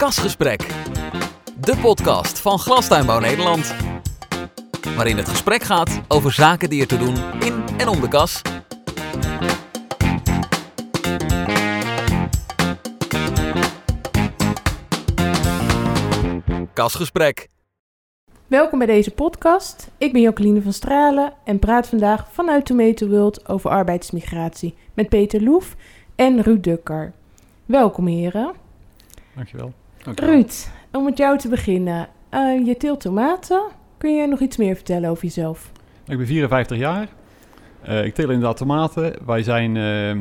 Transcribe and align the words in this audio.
Kasgesprek. 0.00 0.60
De 1.56 1.76
podcast 1.80 2.38
van 2.38 2.58
Glastuinbouw 2.58 3.18
Nederland. 3.18 3.74
Waarin 4.96 5.16
het 5.16 5.28
gesprek 5.28 5.62
gaat 5.62 6.00
over 6.08 6.32
zaken 6.32 6.70
die 6.70 6.80
er 6.80 6.86
te 6.86 6.98
doen 6.98 7.16
in 7.40 7.64
en 7.78 7.88
om 7.88 8.00
de 8.00 8.08
kas. 8.08 8.42
Kasgesprek. 16.72 17.48
Welkom 18.46 18.78
bij 18.78 18.86
deze 18.86 19.10
podcast. 19.10 19.90
Ik 19.98 20.12
ben 20.12 20.20
Jacqueline 20.20 20.62
van 20.62 20.72
Stralen 20.72 21.32
en 21.44 21.58
praat 21.58 21.88
vandaag 21.88 22.32
vanuit 22.32 22.66
Tomato 22.66 23.08
World 23.08 23.48
over 23.48 23.70
arbeidsmigratie 23.70 24.74
met 24.94 25.08
Peter 25.08 25.42
Loef 25.42 25.76
en 26.16 26.42
Ruud 26.42 26.62
Dukker. 26.62 27.12
Welkom 27.66 28.06
heren. 28.06 28.52
Dankjewel. 29.34 29.72
Ruud, 30.04 30.68
om 30.92 31.04
met 31.04 31.18
jou 31.18 31.38
te 31.38 31.48
beginnen. 31.48 32.08
Eh, 32.28 32.66
je 32.66 32.76
teelt 32.76 33.00
tomaten. 33.00 33.62
Kun 33.98 34.14
je 34.14 34.26
nog 34.26 34.40
iets 34.40 34.56
meer 34.56 34.74
vertellen 34.74 35.10
over 35.10 35.24
jezelf? 35.24 35.72
Ik 36.06 36.16
ben 36.16 36.26
54 36.26 36.78
jaar. 36.78 37.08
Eh, 37.80 38.04
ik 38.04 38.14
teel 38.14 38.30
inderdaad 38.30 38.56
tomaten. 38.56 39.14
Wij 39.26 39.42
zijn 39.42 39.76
eh, 39.76 40.16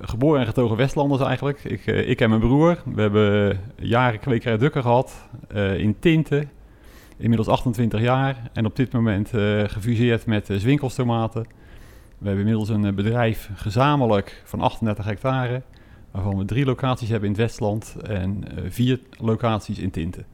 geboren 0.00 0.40
en 0.40 0.46
getogen 0.46 0.76
Westlanders 0.76 1.22
eigenlijk. 1.22 1.64
Ik, 1.64 1.86
ik 1.86 2.20
en 2.20 2.28
mijn 2.28 2.40
broer. 2.40 2.82
We 2.94 3.00
hebben 3.00 3.60
jaren 3.76 4.20
kwekerij 4.20 4.58
Dukker 4.58 4.82
gehad 4.82 5.28
eh, 5.48 5.78
in 5.78 5.98
Tinten. 5.98 6.50
Inmiddels 7.16 7.48
28 7.48 8.00
jaar. 8.00 8.36
En 8.52 8.66
op 8.66 8.76
dit 8.76 8.92
moment 8.92 9.28
gefuseerd 9.66 10.26
met 10.26 10.50
uh, 10.50 10.56
Zwinkels 10.58 10.94
tomaten. 10.94 11.42
We 12.18 12.26
hebben 12.26 12.46
inmiddels 12.46 12.68
een 12.68 12.94
bedrijf 12.94 13.50
gezamenlijk 13.54 14.42
van 14.44 14.60
38 14.60 15.04
hectare. 15.04 15.62
Waarvan 16.14 16.38
we 16.38 16.44
drie 16.44 16.64
locaties 16.64 17.08
hebben 17.08 17.28
in 17.28 17.34
het 17.34 17.44
Westland 17.44 17.96
en 18.02 18.44
eh, 18.44 18.64
vier 18.68 19.00
locaties 19.18 19.78
in 19.78 19.90
Tinten. 19.90 20.24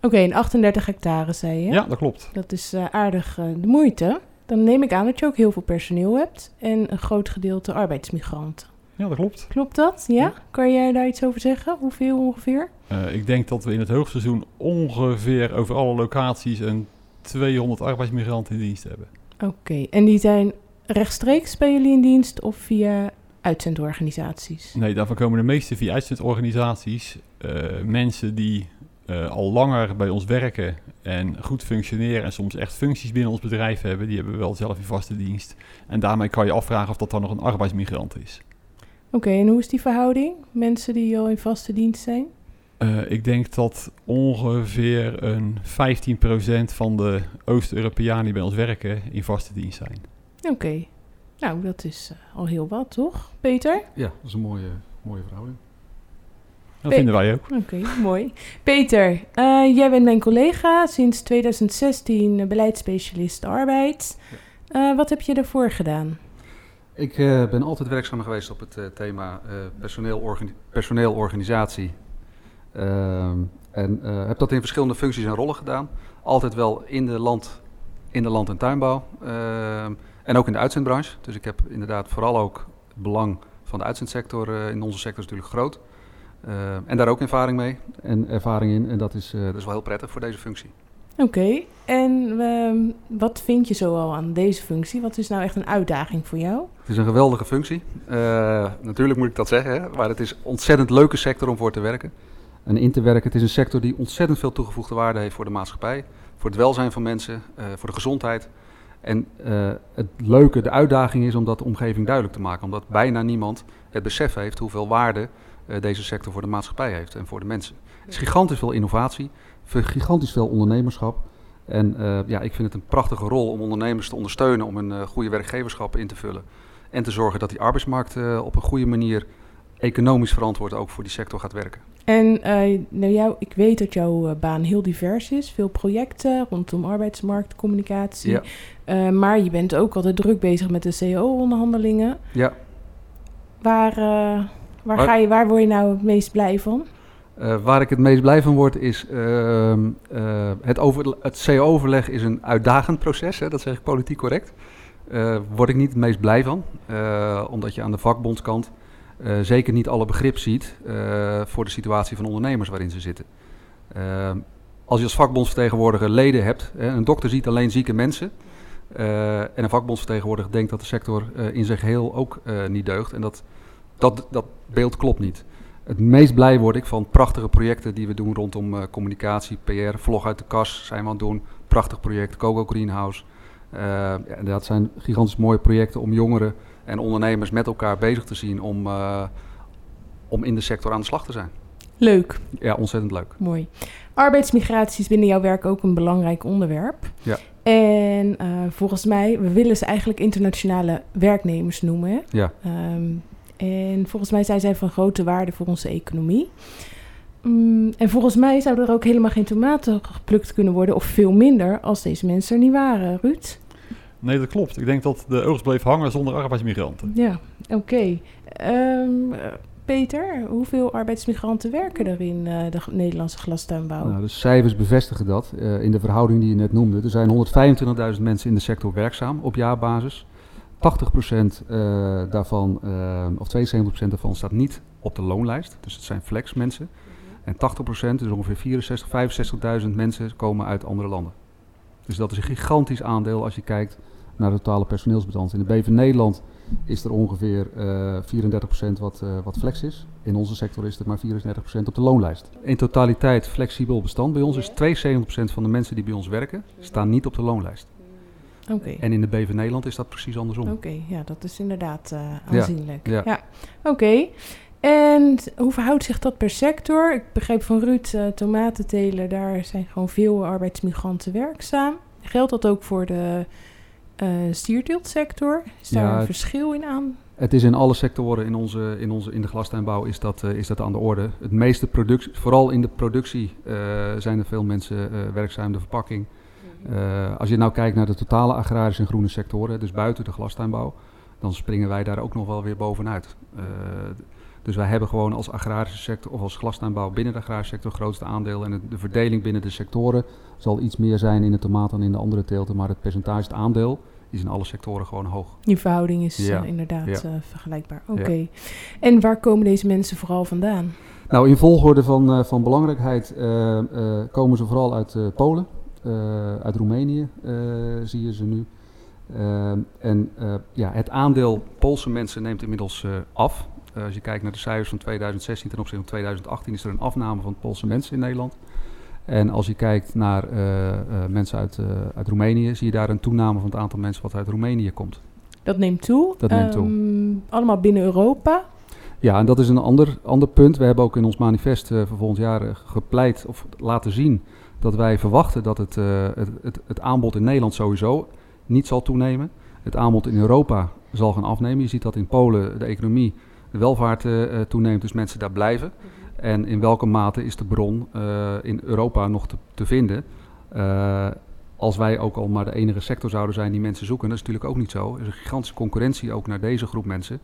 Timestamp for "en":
6.58-6.92, 19.90-20.04, 31.02-31.36, 32.24-32.32, 35.86-36.00, 39.30-39.48, 73.70-74.00, 75.24-75.34, 78.48-78.56, 80.26-80.36, 86.86-86.96, 88.02-88.28, 88.90-88.98, 91.84-92.40, 102.62-102.76, 109.00-109.26, 117.14-117.26, 121.64-121.96, 126.90-127.02, 132.06-132.42, 169.40-169.50, 173.12-173.20, 186.86-186.98, 197.62-198.38, 203.56-204.04, 207.98-208.08, 237.44-237.54, 259.00-259.12, 264.80-265.38, 289.02-289.08, 298.64-298.82, 309.00-309.20, 319.98-320.30, 329.24-329.50, 339.38-339.46, 356.36-356.66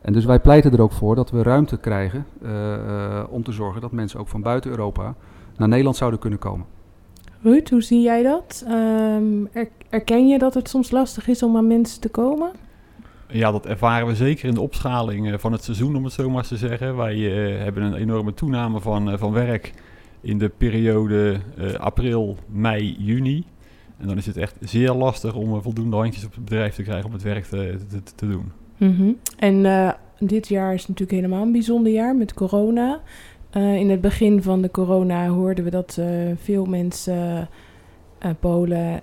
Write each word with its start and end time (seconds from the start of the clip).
En 0.00 0.12
dus 0.12 0.24
wij 0.24 0.40
pleiten 0.40 0.72
er 0.72 0.80
ook 0.82 0.92
voor 0.92 1.14
dat 1.14 1.30
we 1.30 1.42
ruimte 1.42 1.76
krijgen 1.78 2.26
om 3.30 3.42
te 3.42 3.52
zorgen 3.52 3.80
dat 3.80 3.92
mensen 3.92 4.20
ook 4.20 4.28
van 4.28 4.42
buiten 4.42 4.70
Europa 4.70 5.14
naar 5.56 5.68
Nederland 5.68 5.96
zouden 5.96 6.20
kunnen 6.20 6.38
komen. 6.38 6.66
Ruud, 7.42 7.68
hoe 7.70 7.82
zie 7.82 8.00
jij 8.00 8.22
dat? 8.22 8.64
Ehm, 8.66 9.44
er- 9.52 9.68
erken 9.90 10.28
je 10.28 10.38
dat 10.38 10.54
het 10.54 10.68
soms 10.68 10.90
lastig 10.90 11.28
is 11.28 11.42
om 11.42 11.56
aan 11.56 11.66
mensen 11.66 12.00
te 12.00 12.08
komen? 12.08 12.50
Ja, 13.28 13.52
dat 13.52 13.66
ervaren 13.66 14.06
we 14.06 14.14
zeker 14.14 14.48
in 14.48 14.54
de 14.54 14.60
opschaling 14.60 15.32
eh, 15.32 15.38
van 15.38 15.52
het 15.52 15.64
seizoen, 15.64 15.96
om 15.96 16.04
het 16.04 16.12
zo 16.12 16.30
maar 16.30 16.46
te 16.46 16.56
zeggen. 16.56 16.96
Wij 16.96 17.14
eh, 17.14 17.62
hebben 17.62 17.82
een 17.82 17.94
enorme 17.94 18.34
toename 18.34 18.80
van, 18.80 19.10
eh, 19.10 19.18
van 19.18 19.32
werk 19.32 19.72
in 20.20 20.38
de 20.38 20.48
periode 20.48 21.40
april, 21.78 22.36
mei, 22.48 22.96
juni. 22.98 23.44
En 23.98 24.06
dan 24.06 24.16
is 24.16 24.26
het 24.26 24.36
echt 24.36 24.56
zeer 24.60 24.92
lastig 24.92 25.34
om 25.34 25.62
voldoende 25.62 25.96
handjes 25.96 26.24
op 26.24 26.34
het 26.34 26.44
bedrijf 26.44 26.74
te 26.74 26.82
krijgen 26.82 27.06
om 27.06 27.12
het 27.12 27.22
werk 27.22 27.44
te, 27.44 27.78
te, 28.14 28.26
doen. 28.28 28.52
Mhm. 28.76 29.12
En 29.38 29.94
dit 30.18 30.48
jaar 30.48 30.74
is 30.74 30.88
natuurlijk 30.88 31.18
helemaal 31.18 31.42
een 31.42 31.52
bijzonder 31.52 31.92
jaar 31.92 32.16
met 32.16 32.34
corona. 32.34 33.00
In 33.52 33.90
het 33.90 34.00
begin 34.00 34.42
van 34.42 34.62
de 34.62 34.70
corona 34.70 35.28
hoorden 35.28 35.64
we 35.64 35.70
dat 35.70 36.00
veel 36.36 36.64
mensen, 36.64 37.48
Polen, 38.40 39.00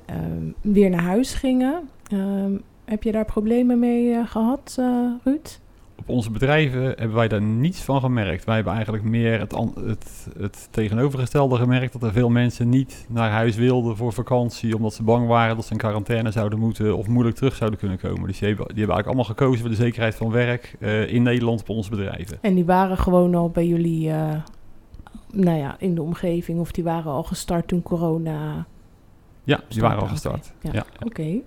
weer 0.62 0.90
naar 0.90 1.04
huis 1.04 1.34
gingen. 1.34 1.90
Ehm, 2.08 2.54
heb 2.86 3.04
je 3.04 3.12
daar 3.12 3.26
problemen 3.26 3.80
mee 3.80 4.14
eh, 4.14 4.28
gehad, 4.28 4.76
eh, 4.80 5.12
Ruud? 5.24 5.60
Op 5.96 6.10
onze 6.10 6.32
bedrijven 6.32 6.84
hebben 6.84 7.14
wij 7.14 7.28
daar 7.28 7.42
niets 7.42 7.82
van 7.82 8.00
gemerkt. 8.00 8.46
Wij 8.46 8.56
hebben 8.56 8.74
eigenlijk 8.74 9.04
meer 9.04 9.40
het, 9.40 9.52
het, 9.86 10.28
het 10.38 10.68
tegenovergestelde 10.72 11.56
gemerkt. 11.56 11.94
Dat 11.94 12.04
er 12.04 12.12
veel 12.12 12.30
mensen 12.30 12.70
niet 12.70 13.06
naar 13.10 13.30
huis 13.30 13.56
wilden 13.56 13.98
voor 13.98 14.14
vakantie. 14.14 14.76
Omdat 14.76 14.94
ze 14.94 15.04
bang 15.04 15.28
waren 15.28 15.56
dat 15.56 15.66
ze 15.66 15.72
in 15.72 15.78
quarantaine 15.78 16.32
zouden 16.32 16.60
moeten 16.60 16.98
of 16.98 17.08
moeilijk 17.08 17.36
terug 17.36 17.56
zouden 17.56 17.80
kunnen 17.80 17.98
komen. 17.98 18.28
Dus 18.28 18.40
die 18.40 18.48
hebben, 18.48 18.68
die 18.68 18.78
hebben 18.78 18.96
eigenlijk 18.96 19.08
allemaal 19.08 19.24
gekozen 19.24 19.60
voor 19.60 19.70
de 19.70 19.84
zekerheid 19.84 20.16
van 20.16 20.32
werk 20.32 20.76
eh, 20.80 21.14
in 21.14 21.24
Nederland 21.24 21.62
op 21.62 21.70
onze 21.70 21.90
bedrijven. 21.90 22.38
En 22.42 22.56
die 22.56 22.66
waren 22.66 22.98
gewoon 22.98 23.36
al 23.36 23.50
bij 23.50 23.68
jullie, 23.68 24.12
nou 25.32 25.58
ja, 25.58 25.76
in 25.80 25.96
de 25.96 26.02
omgeving. 26.02 26.60
Of 26.60 26.72
die 26.72 26.84
waren 26.84 27.12
al 27.12 27.24
gestart 27.24 27.68
toen 27.68 27.82
corona... 27.82 28.66
Ja, 29.44 29.60
die 29.68 29.82
waren 29.82 30.02
al 30.02 30.08
gestart. 30.08 30.54
ja. 30.62 30.70
Ja. 30.74 30.86
Oké. 31.06 31.42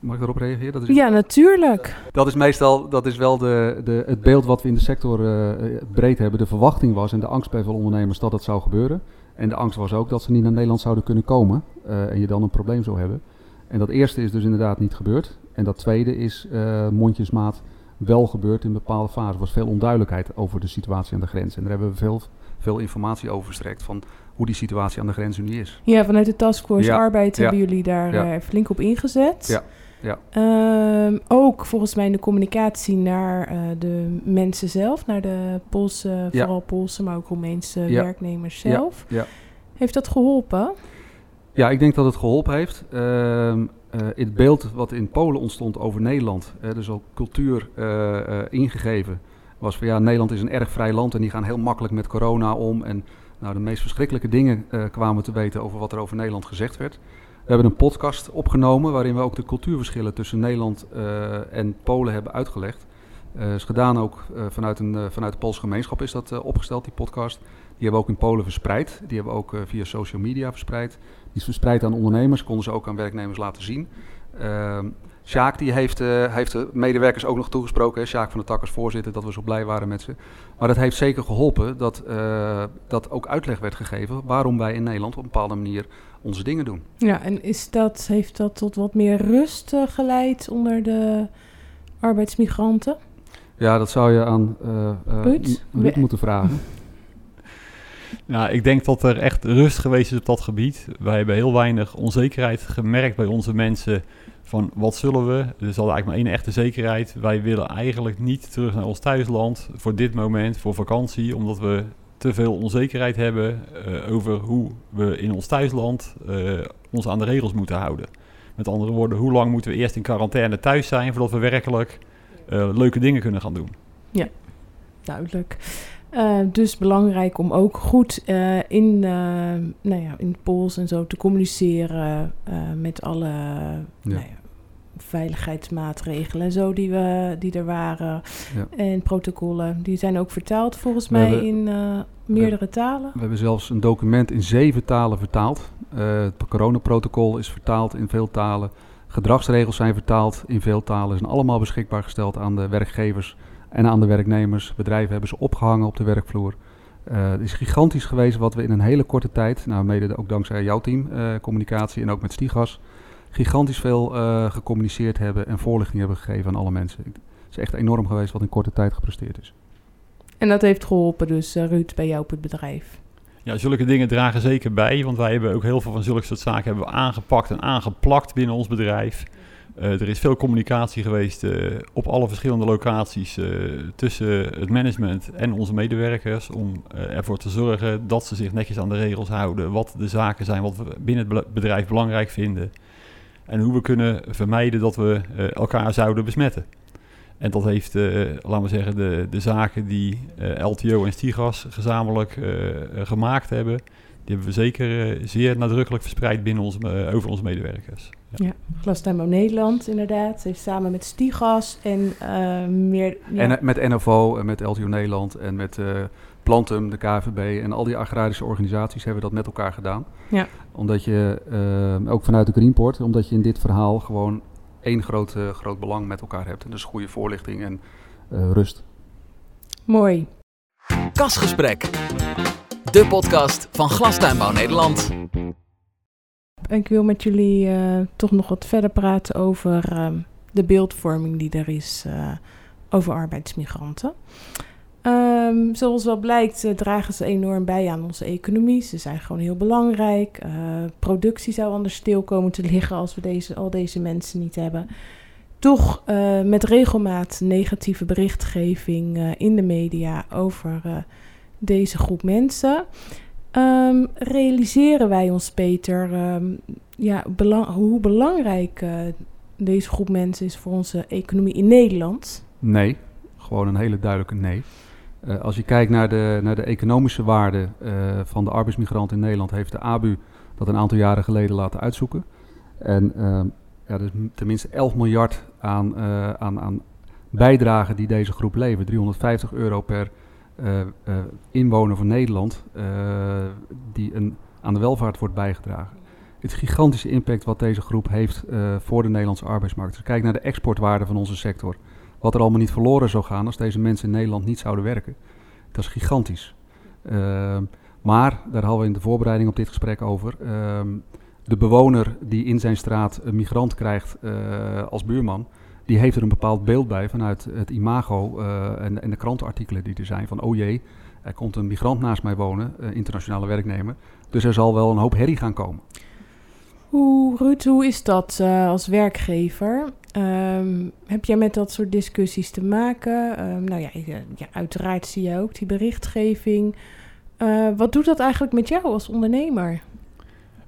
Mag 0.00 0.16
ik 0.16 0.22
erop 0.22 0.36
reageren? 0.36 0.72
Dat 0.72 0.82
is, 0.82 0.96
Ja, 0.96 1.08
natuurlijk. 1.08 1.96
dat 2.12 2.26
is 2.26 2.34
meestal 2.34 2.88
dat 2.88 3.06
is 3.06 3.16
wel 3.16 3.38
de, 3.38 3.80
de, 3.84 4.02
het 4.06 4.20
beeld 4.20 4.44
wat 4.44 4.62
we 4.62 4.68
in 4.68 4.74
de 4.74 4.80
sector 4.80 5.20
eh, 5.24 5.50
eh, 5.76 5.82
breed 5.92 6.18
hebben. 6.18 6.38
De 6.38 6.46
verwachting 6.46 6.94
was 6.94 7.12
en 7.12 7.20
de 7.20 7.26
angst 7.26 7.50
bij 7.50 7.62
veel 7.62 7.74
ondernemers 7.74 8.18
dat 8.18 8.30
dat 8.30 8.42
zou 8.42 8.60
gebeuren. 8.60 9.02
En 9.34 9.48
de 9.48 9.54
angst 9.54 9.76
was 9.76 9.92
ook 9.92 10.08
dat 10.08 10.22
ze 10.22 10.30
niet 10.32 10.42
naar 10.42 10.52
Nederland 10.52 10.80
zouden 10.80 11.04
kunnen 11.04 11.24
komen 11.24 11.64
eh, 11.86 12.10
en 12.10 12.20
je 12.20 12.26
dan 12.26 12.42
een 12.42 12.50
probleem 12.50 12.82
zou 12.82 12.98
hebben. 12.98 13.22
En 13.68 13.78
dat 13.78 13.88
eerste 13.88 14.22
is 14.22 14.30
dus 14.30 14.44
inderdaad 14.44 14.78
niet 14.78 14.94
gebeurd. 14.94 15.38
En 15.52 15.64
dat 15.64 15.78
tweede 15.78 16.16
is 16.16 16.46
eh, 16.52 16.88
mondjesmaat 16.88 17.62
wel 17.96 18.26
gebeurd 18.26 18.64
in 18.64 18.72
bepaalde 18.72 19.08
fases. 19.08 19.34
Er 19.34 19.40
was 19.40 19.52
veel 19.52 19.66
onduidelijkheid 19.66 20.36
over 20.36 20.60
de 20.60 20.66
situatie 20.66 21.14
aan 21.14 21.20
de 21.20 21.26
grens. 21.26 21.56
En 21.56 21.62
daar 21.62 21.70
hebben 21.70 21.90
we 21.90 21.96
veel, 21.96 22.20
veel 22.58 22.78
informatie 22.78 23.30
over 23.30 23.44
verstrekt 23.46 23.82
van 23.82 24.02
hoe 24.34 24.46
die 24.46 24.54
situatie 24.54 25.00
aan 25.00 25.06
de 25.06 25.12
grens 25.12 25.38
nu 25.38 25.60
is. 25.60 25.80
Ja, 25.84 26.04
vanuit 26.04 26.26
de 26.26 26.36
Taskforce 26.36 26.88
Ja, 26.90 26.96
Arbeid 26.96 27.36
hebben 27.36 27.58
jullie 27.58 27.82
daar 27.82 28.14
eh, 28.14 28.40
flink 28.40 28.70
op 28.70 28.80
ingezet. 28.80 29.46
Ja, 29.46 29.62
ja. 30.00 30.18
Ehm, 30.30 31.18
ook 31.28 31.66
volgens 31.66 31.94
mij 31.94 32.06
in 32.06 32.12
de 32.12 32.18
communicatie 32.18 32.96
naar 32.96 33.48
eh, 33.48 33.58
de 33.78 34.18
mensen 34.24 34.68
zelf, 34.68 35.06
naar 35.06 35.20
de 35.20 35.60
Poolse, 35.68 36.08
Ja. 36.08 36.28
vooral 36.30 36.60
Poolse, 36.60 37.02
maar 37.02 37.16
ook 37.16 37.28
Roemeense 37.28 37.80
Ja. 37.80 38.02
werknemers 38.02 38.60
zelf. 38.60 39.04
ja. 39.08 39.26
Heeft 39.74 39.94
dat 39.94 40.08
geholpen? 40.08 40.72
Ja, 41.52 41.70
ik 41.70 41.78
denk 41.78 41.94
dat 41.94 42.04
het 42.04 42.16
geholpen 42.16 42.54
heeft. 42.54 42.84
Ehm, 42.92 43.66
eh, 43.90 44.00
het 44.14 44.34
beeld 44.34 44.70
wat 44.74 44.92
in 44.92 45.08
Polen 45.08 45.40
ontstond 45.40 45.78
over 45.78 46.00
Nederland, 46.00 46.54
dus 46.74 46.90
al 46.90 47.02
cultuur 47.14 47.68
ingegeven, 48.50 49.20
was 49.58 49.76
van 49.76 49.86
ja, 49.86 49.98
Nederland 49.98 50.30
is 50.30 50.40
een 50.40 50.50
erg 50.50 50.70
vrij 50.70 50.92
land 50.92 51.14
en 51.14 51.20
die 51.20 51.30
gaan 51.30 51.44
heel 51.44 51.58
makkelijk 51.58 51.94
met 51.94 52.06
corona 52.06 52.54
om. 52.54 52.82
En 52.82 53.04
nou, 53.44 53.56
de 53.56 53.62
meest 53.62 53.80
verschrikkelijke 53.80 54.28
dingen 54.28 54.64
eh, 54.70 54.84
kwamen 54.90 55.22
te 55.22 55.32
weten 55.32 55.62
over 55.62 55.78
wat 55.78 55.92
er 55.92 55.98
over 55.98 56.16
Nederland 56.16 56.44
gezegd 56.44 56.76
werd. 56.76 56.98
We 57.44 57.52
hebben 57.52 57.66
een 57.66 57.76
podcast 57.76 58.30
opgenomen 58.30 58.92
waarin 58.92 59.14
we 59.14 59.20
ook 59.20 59.36
de 59.36 59.44
cultuurverschillen 59.44 60.14
tussen 60.14 60.38
Nederland 60.38 60.86
eh, 60.92 61.52
en 61.52 61.76
Polen 61.82 62.12
hebben 62.12 62.32
uitgelegd. 62.32 62.86
Eh 63.36 63.54
is 63.54 63.64
gedaan 63.64 63.98
ook 63.98 64.24
vanuit, 64.48 64.78
een, 64.78 65.12
vanuit 65.12 65.32
de 65.32 65.38
Poolse 65.38 65.60
gemeenschap 65.60 66.02
is 66.02 66.12
dat 66.12 66.40
opgesteld, 66.40 66.84
die 66.84 66.92
podcast. 66.92 67.38
Die 67.38 67.48
hebben 67.78 67.90
we 67.90 67.96
ook 67.96 68.08
in 68.08 68.16
Polen 68.16 68.44
verspreid. 68.44 69.02
Die 69.06 69.16
hebben 69.16 69.34
we 69.34 69.38
ook 69.38 69.56
via 69.64 69.84
social 69.84 70.20
media 70.20 70.50
verspreid. 70.50 70.98
Die 71.22 71.32
is 71.34 71.44
verspreid 71.44 71.84
aan 71.84 71.92
ondernemers, 71.92 72.44
konden 72.44 72.64
ze 72.64 72.70
ook 72.70 72.88
aan 72.88 72.96
werknemers 72.96 73.38
laten 73.38 73.62
zien. 73.62 73.88
Sjaak 75.24 75.58
die 75.58 75.72
heeft, 75.72 76.00
eh, 76.00 76.34
heeft 76.34 76.52
de 76.52 76.68
medewerkers 76.72 77.24
ook 77.24 77.36
nog 77.36 77.48
toegesproken. 77.48 78.00
Hè? 78.00 78.06
Sjaak 78.06 78.30
van 78.30 78.40
de 78.40 78.46
Tak 78.46 78.60
als 78.60 78.70
voorzitter, 78.70 79.12
dat 79.12 79.24
we 79.24 79.32
zo 79.32 79.42
blij 79.42 79.64
waren 79.64 79.88
met 79.88 80.02
ze. 80.02 80.14
Maar 80.58 80.68
dat 80.68 80.76
heeft 80.76 80.96
zeker 80.96 81.22
geholpen 81.22 81.76
dat, 81.78 82.02
eh, 82.06 82.64
dat 82.86 83.10
ook 83.10 83.26
uitleg 83.26 83.58
werd 83.58 83.74
gegeven 83.74 84.20
waarom 84.24 84.58
wij 84.58 84.74
in 84.74 84.82
Nederland 84.82 85.16
op 85.16 85.22
een 85.22 85.30
bepaalde 85.30 85.54
manier 85.54 85.86
onze 86.24 86.42
dingen 86.42 86.64
doen. 86.64 86.82
Ja, 86.96 87.22
en 87.22 87.42
is 87.42 87.70
dat, 87.70 88.06
heeft 88.06 88.36
dat 88.36 88.56
tot 88.56 88.74
wat 88.74 88.94
meer 88.94 89.16
rust 89.16 89.72
eh, 89.72 89.82
geleid 89.86 90.48
onder 90.48 90.82
de 90.82 91.26
arbeidsmigranten? 92.00 92.96
Ja, 93.56 93.78
dat 93.78 93.90
zou 93.90 94.12
je 94.12 94.24
aan 94.24 94.56
eh 94.62 94.88
eh, 94.88 95.22
Ruud? 95.22 95.62
Moeten 95.96 96.18
vragen. 96.18 96.60
Nou, 98.26 98.52
ik 98.52 98.64
denk 98.64 98.84
dat 98.84 99.02
er 99.02 99.18
echt 99.18 99.44
rust 99.44 99.78
geweest 99.78 100.12
is 100.12 100.18
op 100.18 100.26
dat 100.26 100.40
gebied. 100.40 100.86
Wij 101.00 101.16
hebben 101.16 101.34
heel 101.34 101.52
weinig 101.52 101.94
onzekerheid 101.94 102.60
gemerkt 102.60 103.16
bij 103.16 103.26
onze 103.26 103.54
mensen 103.54 104.04
van 104.44 104.70
wat 104.74 104.94
zullen 104.94 105.26
we. 105.26 105.38
Er 105.38 105.68
is 105.68 105.76
eigenlijk 105.76 106.04
maar 106.06 106.16
één 106.16 106.26
echte 106.26 106.50
zekerheid. 106.50 107.14
Wij 107.20 107.42
willen 107.42 107.68
eigenlijk 107.68 108.18
niet 108.18 108.52
terug 108.52 108.74
naar 108.74 108.84
ons 108.84 108.98
thuisland 108.98 109.68
voor 109.74 109.94
dit 109.94 110.14
moment, 110.14 110.58
voor 110.58 110.74
vakantie, 110.74 111.36
omdat 111.36 111.58
we 111.58 111.84
te 112.16 112.34
veel 112.34 112.56
onzekerheid 112.56 113.16
hebben 113.16 113.62
uh, 113.86 114.12
over 114.12 114.34
hoe 114.34 114.70
we 114.88 115.18
in 115.18 115.32
ons 115.32 115.46
thuisland 115.46 116.14
uh, 116.28 116.60
ons 116.90 117.08
aan 117.08 117.18
de 117.18 117.24
regels 117.24 117.52
moeten 117.52 117.76
houden. 117.76 118.06
Met 118.54 118.68
andere 118.68 118.92
woorden, 118.92 119.18
hoe 119.18 119.32
lang 119.32 119.50
moeten 119.50 119.70
we 119.70 119.76
eerst 119.76 119.96
in 119.96 120.02
quarantaine 120.02 120.60
thuis 120.60 120.86
zijn 120.86 121.12
voordat 121.12 121.30
we 121.30 121.38
werkelijk 121.38 121.98
uh, 122.48 122.70
leuke 122.74 122.98
dingen 122.98 123.20
kunnen 123.20 123.40
gaan 123.40 123.54
doen? 123.54 123.68
Ja, 124.10 124.28
duidelijk. 125.02 125.56
Uh, 126.14 126.38
dus 126.52 126.78
belangrijk 126.78 127.38
om 127.38 127.52
ook 127.52 127.76
goed 127.76 128.22
uh, 128.26 128.58
in, 128.68 128.94
uh, 128.94 129.10
nou 129.80 130.02
ja, 130.02 130.14
in 130.16 130.36
polls 130.42 130.76
en 130.76 130.88
zo 130.88 131.06
te 131.06 131.16
communiceren 131.16 132.34
met 132.76 133.02
alle 133.02 133.26
ja. 133.26 133.84
nou 134.02 134.20
ja, 134.20 134.38
veiligheidsmaatregelen 134.96 136.46
en 136.46 136.52
zo 136.52 136.72
die, 136.72 136.90
we, 136.90 137.36
die 137.38 137.52
er 137.52 137.64
waren. 137.64 138.22
Ja. 138.54 138.66
En 138.76 139.02
protocollen. 139.02 139.82
Die 139.82 139.96
zijn 139.96 140.18
ook 140.18 140.30
vertaald 140.30 140.76
volgens 140.76 141.08
mij 141.08 141.28
hebben, 141.28 141.46
in 141.46 141.68
meerdere 142.24 142.64
we, 142.64 142.68
talen. 142.68 143.10
We 143.14 143.20
hebben 143.20 143.38
zelfs 143.38 143.70
een 143.70 143.80
document 143.80 144.30
in 144.30 144.42
zeven 144.42 144.84
talen 144.84 145.18
vertaald. 145.18 145.72
het 145.94 146.48
coronaprotocol 146.48 147.38
is 147.38 147.50
vertaald 147.50 147.94
in 147.94 148.08
veel 148.08 148.30
talen. 148.30 148.70
Gedragsregels 149.06 149.76
zijn 149.76 149.94
vertaald 149.94 150.44
in 150.46 150.60
veel 150.60 150.82
talen. 150.82 151.18
Zijn 151.18 151.30
allemaal 151.30 151.58
beschikbaar 151.58 152.02
gesteld 152.02 152.38
aan 152.38 152.56
de 152.56 152.68
werkgevers 152.68 153.36
en 153.74 153.86
aan 153.86 154.00
de 154.00 154.06
werknemers. 154.06 154.74
Bedrijven 154.76 155.10
hebben 155.10 155.28
ze 155.28 155.38
opgehangen 155.38 155.86
op 155.86 155.96
de 155.96 156.04
werkvloer. 156.04 156.54
Uh, 157.12 157.30
het 157.30 157.40
is 157.40 157.52
gigantisch 157.52 158.04
geweest 158.04 158.36
wat 158.38 158.54
we 158.54 158.62
in 158.62 158.70
een 158.70 158.80
hele 158.80 159.02
korte 159.02 159.32
tijd, 159.32 159.66
nou 159.66 159.84
mede 159.84 160.16
ook 160.16 160.28
dankzij 160.28 160.62
jouw 160.62 160.80
team, 160.80 161.08
uh, 161.12 161.34
communicatie 161.40 162.02
en 162.02 162.10
ook 162.10 162.22
met 162.22 162.32
Stigas, 162.32 162.80
gigantisch 163.30 163.78
veel 163.78 164.16
uh, 164.16 164.50
gecommuniceerd 164.50 165.18
hebben 165.18 165.46
en 165.46 165.58
voorlichting 165.58 165.98
hebben 165.98 166.16
gegeven 166.16 166.50
aan 166.50 166.56
alle 166.56 166.70
mensen. 166.70 167.02
Het 167.04 167.18
is 167.50 167.58
echt 167.58 167.72
enorm 167.72 168.06
geweest 168.06 168.32
wat 168.32 168.42
in 168.42 168.48
korte 168.48 168.72
tijd 168.72 168.92
gepresteerd 168.92 169.38
is. 169.40 169.54
En 170.38 170.48
dat 170.48 170.62
heeft 170.62 170.84
geholpen 170.84 171.26
dus, 171.26 171.54
Ruud, 171.54 171.94
bij 171.94 172.06
jou 172.06 172.22
op 172.22 172.30
het 172.30 172.40
bedrijf? 172.40 173.00
Ja, 173.42 173.56
zulke 173.56 173.84
dingen 173.84 174.08
dragen 174.08 174.40
zeker 174.40 174.72
bij, 174.72 175.04
want 175.04 175.16
wij 175.16 175.32
hebben 175.32 175.54
ook 175.54 175.62
heel 175.62 175.80
veel 175.80 175.92
van 175.92 176.02
zulke 176.02 176.24
soort 176.24 176.40
zaken 176.40 176.64
hebben 176.64 176.84
we 176.84 176.90
aangepakt 176.90 177.50
en 177.50 177.62
aangeplakt 177.62 178.34
binnen 178.34 178.54
ons 178.54 178.66
bedrijf. 178.66 179.24
Uh, 179.78 180.00
er 180.00 180.08
is 180.08 180.18
veel 180.18 180.36
communicatie 180.36 181.02
geweest 181.02 181.42
uh, 181.42 181.78
op 181.92 182.06
alle 182.06 182.28
verschillende 182.28 182.64
locaties 182.64 183.38
uh, 183.38 183.46
tussen 183.94 184.28
het 184.60 184.70
management 184.70 185.30
en 185.30 185.52
onze 185.52 185.74
medewerkers 185.74 186.50
om 186.50 186.82
ervoor 186.94 187.38
te 187.38 187.48
zorgen 187.48 188.06
dat 188.06 188.26
ze 188.26 188.34
zich 188.34 188.52
netjes 188.52 188.78
aan 188.78 188.88
de 188.88 188.96
regels 188.96 189.28
houden, 189.28 189.72
wat 189.72 189.94
de 189.98 190.08
zaken 190.08 190.44
zijn, 190.44 190.62
wat 190.62 190.76
we 190.76 190.84
binnen 190.98 191.30
het 191.30 191.52
bedrijf 191.52 191.86
belangrijk 191.86 192.30
vinden 192.30 192.72
en 193.46 193.60
hoe 193.60 193.72
we 193.72 193.80
kunnen 193.80 194.22
vermijden 194.28 194.80
dat 194.80 194.96
we 194.96 195.20
elkaar 195.54 195.92
zouden 195.92 196.24
besmetten. 196.24 196.66
En 197.38 197.50
dat 197.50 197.64
heeft, 197.64 197.94
laten 197.94 198.62
we 198.62 198.68
zeggen, 198.68 198.96
de, 198.96 199.26
de 199.30 199.40
zaken 199.40 199.86
die 199.86 200.18
LTO 200.58 201.04
en 201.04 201.12
Stigas 201.12 201.66
gezamenlijk 201.70 202.38
gemaakt 202.94 203.50
hebben, 203.50 203.80
die 204.24 204.34
hebben 204.34 204.46
we 204.46 204.52
zeker 204.52 205.18
zeer 205.28 205.58
nadrukkelijk 205.58 206.02
verspreid 206.02 206.42
binnen 206.42 206.64
ons, 206.64 206.78
over 207.12 207.30
onze 207.30 207.42
medewerkers. 207.42 208.10
Ja, 208.36 208.52
Glastuinbouw 208.80 209.26
Nederland 209.26 209.88
inderdaad. 209.88 210.42
Heeft 210.42 210.60
samen 210.60 210.90
met 210.90 211.04
Stigas 211.04 211.78
en 211.82 212.12
uh, 212.22 212.66
meer... 212.66 213.16
Ja. 213.32 213.40
En 213.40 213.58
met 213.64 213.88
NOVO 213.88 214.36
en 214.36 214.46
met 214.46 214.60
LTO 214.60 214.86
Nederland 214.86 215.34
en 215.34 215.56
met 215.56 215.76
uh, 215.78 216.02
Plantum, 216.42 216.90
de 216.90 216.96
KVB 216.96 217.62
en 217.62 217.72
al 217.72 217.84
die 217.84 217.96
agrarische 217.96 218.44
organisaties 218.44 219.04
hebben 219.04 219.22
dat 219.22 219.32
met 219.32 219.46
elkaar 219.46 219.72
gedaan. 219.72 220.06
Ja. 220.28 220.46
Omdat 220.72 221.04
je, 221.04 221.42
uh, 222.04 222.12
ook 222.12 222.24
vanuit 222.24 222.46
de 222.46 222.52
Greenport, 222.52 223.00
omdat 223.00 223.28
je 223.28 223.34
in 223.34 223.42
dit 223.42 223.58
verhaal 223.58 224.00
gewoon 224.00 224.42
één 224.80 225.02
groot, 225.02 225.36
groot 225.52 225.80
belang 225.80 226.06
met 226.06 226.20
elkaar 226.20 226.46
hebt. 226.46 226.64
En 226.64 226.70
dus 226.70 226.84
goede 226.84 227.08
voorlichting 227.08 227.62
en 227.62 227.80
rust. 228.30 228.84
Mooi. 229.84 230.26
Kasgesprek. 231.12 231.90
De 232.90 233.06
podcast 233.08 233.68
van 233.70 233.88
Glastuinbouw 233.88 234.52
Nederland. 234.52 235.10
Ik 236.68 236.88
wil 236.88 237.04
met 237.04 237.22
jullie 237.22 237.66
uh, 237.66 238.00
toch 238.16 238.30
nog 238.30 238.48
wat 238.48 238.66
verder 238.66 238.90
praten 238.90 239.34
over 239.34 239.92
uh, 239.92 240.08
de 240.52 240.64
beeldvorming 240.64 241.38
die 241.38 241.50
er 241.50 241.68
is 241.68 242.04
uh, 242.06 242.32
over 242.90 243.12
arbeidsmigranten. 243.12 244.12
Um, 245.02 245.74
zoals 245.74 246.04
wel 246.04 246.16
blijkt, 246.16 246.66
dragen 246.76 247.14
ze 247.14 247.24
enorm 247.24 247.64
bij 247.64 247.88
aan 247.88 248.04
onze 248.04 248.24
economie. 248.24 248.82
Ze 248.82 248.98
zijn 248.98 249.18
gewoon 249.18 249.42
heel 249.42 249.56
belangrijk. 249.56 250.38
productie 250.98 251.52
zou 251.52 251.72
anders 251.72 251.94
stil 251.94 252.22
komen 252.22 252.52
te 252.52 252.62
liggen 252.62 252.96
als 252.96 253.14
we 253.14 253.20
deze, 253.20 253.54
al 253.54 253.70
deze 253.70 254.00
mensen 254.00 254.40
niet 254.40 254.54
hebben. 254.54 254.88
Toch 255.58 256.02
met 256.44 256.64
regelmaat 256.64 257.40
negatieve 257.42 258.04
berichtgeving 258.04 259.34
in 259.38 259.56
de 259.56 259.62
media 259.62 260.24
over 260.32 261.04
deze 261.58 261.98
groep 261.98 262.22
mensen. 262.22 262.84
Um, 263.56 264.06
realiseren 264.14 265.08
wij 265.08 265.30
ons, 265.30 265.50
Peter, 265.50 266.34
um, 266.34 266.60
ja, 266.96 267.24
belang, 267.28 267.66
hoe 267.66 268.00
belangrijk 268.00 268.82
uh, 268.82 268.90
deze 269.56 269.88
groep 269.88 270.08
mensen 270.08 270.46
is 270.46 270.56
voor 270.56 270.72
onze 270.72 271.04
economie 271.08 271.54
in 271.54 271.66
Nederland? 271.66 272.46
Nee, 272.58 272.96
gewoon 273.36 273.68
een 273.68 273.76
hele 273.76 273.98
duidelijke 273.98 274.34
nee. 274.34 274.62
Uh, 275.28 275.40
als 275.40 275.56
je 275.56 275.62
kijkt 275.62 275.90
naar 275.90 276.08
de, 276.08 276.40
naar 276.42 276.54
de 276.54 276.62
economische 276.62 277.22
waarde 277.22 277.68
uh, 277.82 278.20
van 278.24 278.44
de 278.44 278.50
arbeidsmigrant 278.50 279.12
in 279.12 279.18
Nederland, 279.18 279.50
heeft 279.50 279.72
de 279.72 279.80
ABU 279.80 280.16
dat 280.54 280.68
een 280.68 280.76
aantal 280.76 280.98
jaren 280.98 281.24
geleden 281.24 281.56
laten 281.56 281.80
uitzoeken. 281.80 282.24
En 282.78 283.12
ehm, 283.16 283.46
ja, 283.88 283.98
is 283.98 284.10
tenminste 284.34 284.68
11 284.68 284.94
miljard 284.94 285.44
aan, 285.58 285.96
aan, 286.38 286.60
aan 286.60 286.82
bijdragen 287.30 287.96
die 287.96 288.06
deze 288.06 288.32
groep 288.32 288.54
levert. 288.54 288.86
350 288.86 289.52
euro 289.52 289.80
per 289.80 290.10
inwoner 291.50 291.96
van 291.96 292.06
Nederland 292.06 292.64
uh, 292.76 292.84
die 293.92 294.14
een, 294.14 294.36
aan 294.60 294.74
de 294.74 294.80
welvaart 294.80 295.18
wordt 295.18 295.34
bijgedragen. 295.34 295.96
Het 296.40 296.52
gigantische 296.52 297.08
impact 297.08 297.44
wat 297.44 297.58
deze 297.58 297.80
groep 297.80 298.08
heeft 298.08 298.44
voor 298.78 299.02
de 299.02 299.08
Nederlandse 299.08 299.44
arbeidsmarkt. 299.44 299.94
Dus 299.94 300.02
kijk 300.02 300.22
naar 300.22 300.32
de 300.32 300.40
exportwaarde 300.40 301.06
van 301.06 301.16
onze 301.16 301.36
sector. 301.36 301.76
Wat 302.18 302.34
er 302.34 302.40
allemaal 302.40 302.58
niet 302.58 302.70
verloren 302.72 303.08
zou 303.08 303.24
gaan 303.24 303.46
als 303.46 303.56
deze 303.56 303.78
mensen 303.78 304.06
in 304.08 304.14
Nederland 304.14 304.44
niet 304.44 304.58
zouden 304.58 304.84
werken. 304.84 305.16
Dat 305.72 305.84
is 305.84 305.90
gigantisch. 305.90 306.54
maar, 308.02 308.40
daar 308.52 308.62
hadden 308.62 308.80
we 308.80 308.86
in 308.86 308.92
de 308.92 309.00
voorbereiding 309.00 309.48
op 309.48 309.56
dit 309.56 309.68
gesprek 309.68 310.02
over. 310.02 310.36
Ehm, 310.40 310.88
de 311.44 311.56
bewoner 311.56 312.16
die 312.20 312.44
in 312.44 312.60
zijn 312.60 312.76
straat 312.76 313.20
een 313.22 313.36
migrant 313.36 313.74
krijgt 313.74 314.18
als 314.90 315.04
buurman 315.04 315.46
die 315.84 315.98
heeft 315.98 316.16
er 316.16 316.22
een 316.22 316.28
bepaald 316.28 316.64
beeld 316.64 316.88
bij 316.88 317.08
vanuit 317.08 317.46
het 317.54 317.70
imago 317.70 318.40
uh, 318.40 318.84
en, 318.84 319.02
en, 319.02 319.10
de 319.10 319.16
krantenartikelen 319.16 319.84
die 319.84 319.94
er 319.94 320.06
zijn. 320.06 320.28
Van, 320.28 320.40
oh 320.40 320.56
jee, 320.56 320.80
er 321.22 321.32
komt 321.32 321.56
een 321.56 321.66
migrant 321.66 322.00
naast 322.00 322.22
mij 322.22 322.36
wonen, 322.36 322.74
uh, 322.80 322.94
internationale 322.94 323.46
werknemer. 323.46 323.94
Dus 324.30 324.44
er 324.44 324.52
zal 324.52 324.74
wel 324.74 324.90
een 324.90 324.96
hoop 324.96 325.14
herrie 325.14 325.36
gaan 325.36 325.52
komen. 325.52 325.80
Hoe, 326.88 327.36
Ruud, 327.36 327.64
hoe 327.64 327.86
is 327.86 328.02
dat 328.02 328.38
uh, 328.40 328.68
als 328.68 328.86
werkgever? 328.86 329.88
Um, 330.16 330.92
heb 331.06 331.24
jij 331.24 331.36
met 331.36 331.54
dat 331.54 331.72
soort 331.72 331.92
discussies 331.92 332.50
te 332.50 332.64
maken? 332.64 333.50
Um, 333.50 333.64
nou 333.64 333.80
ja, 333.80 333.90
ja, 334.36 334.46
uiteraard 334.52 335.06
zie 335.06 335.22
je 335.22 335.38
ook 335.38 335.54
die 335.54 335.66
berichtgeving. 335.66 336.76
wat 337.76 337.92
doet 337.92 338.04
dat 338.04 338.20
eigenlijk 338.20 338.52
met 338.52 338.68
jou 338.68 338.84
als 338.84 339.08
ondernemer? 339.08 339.82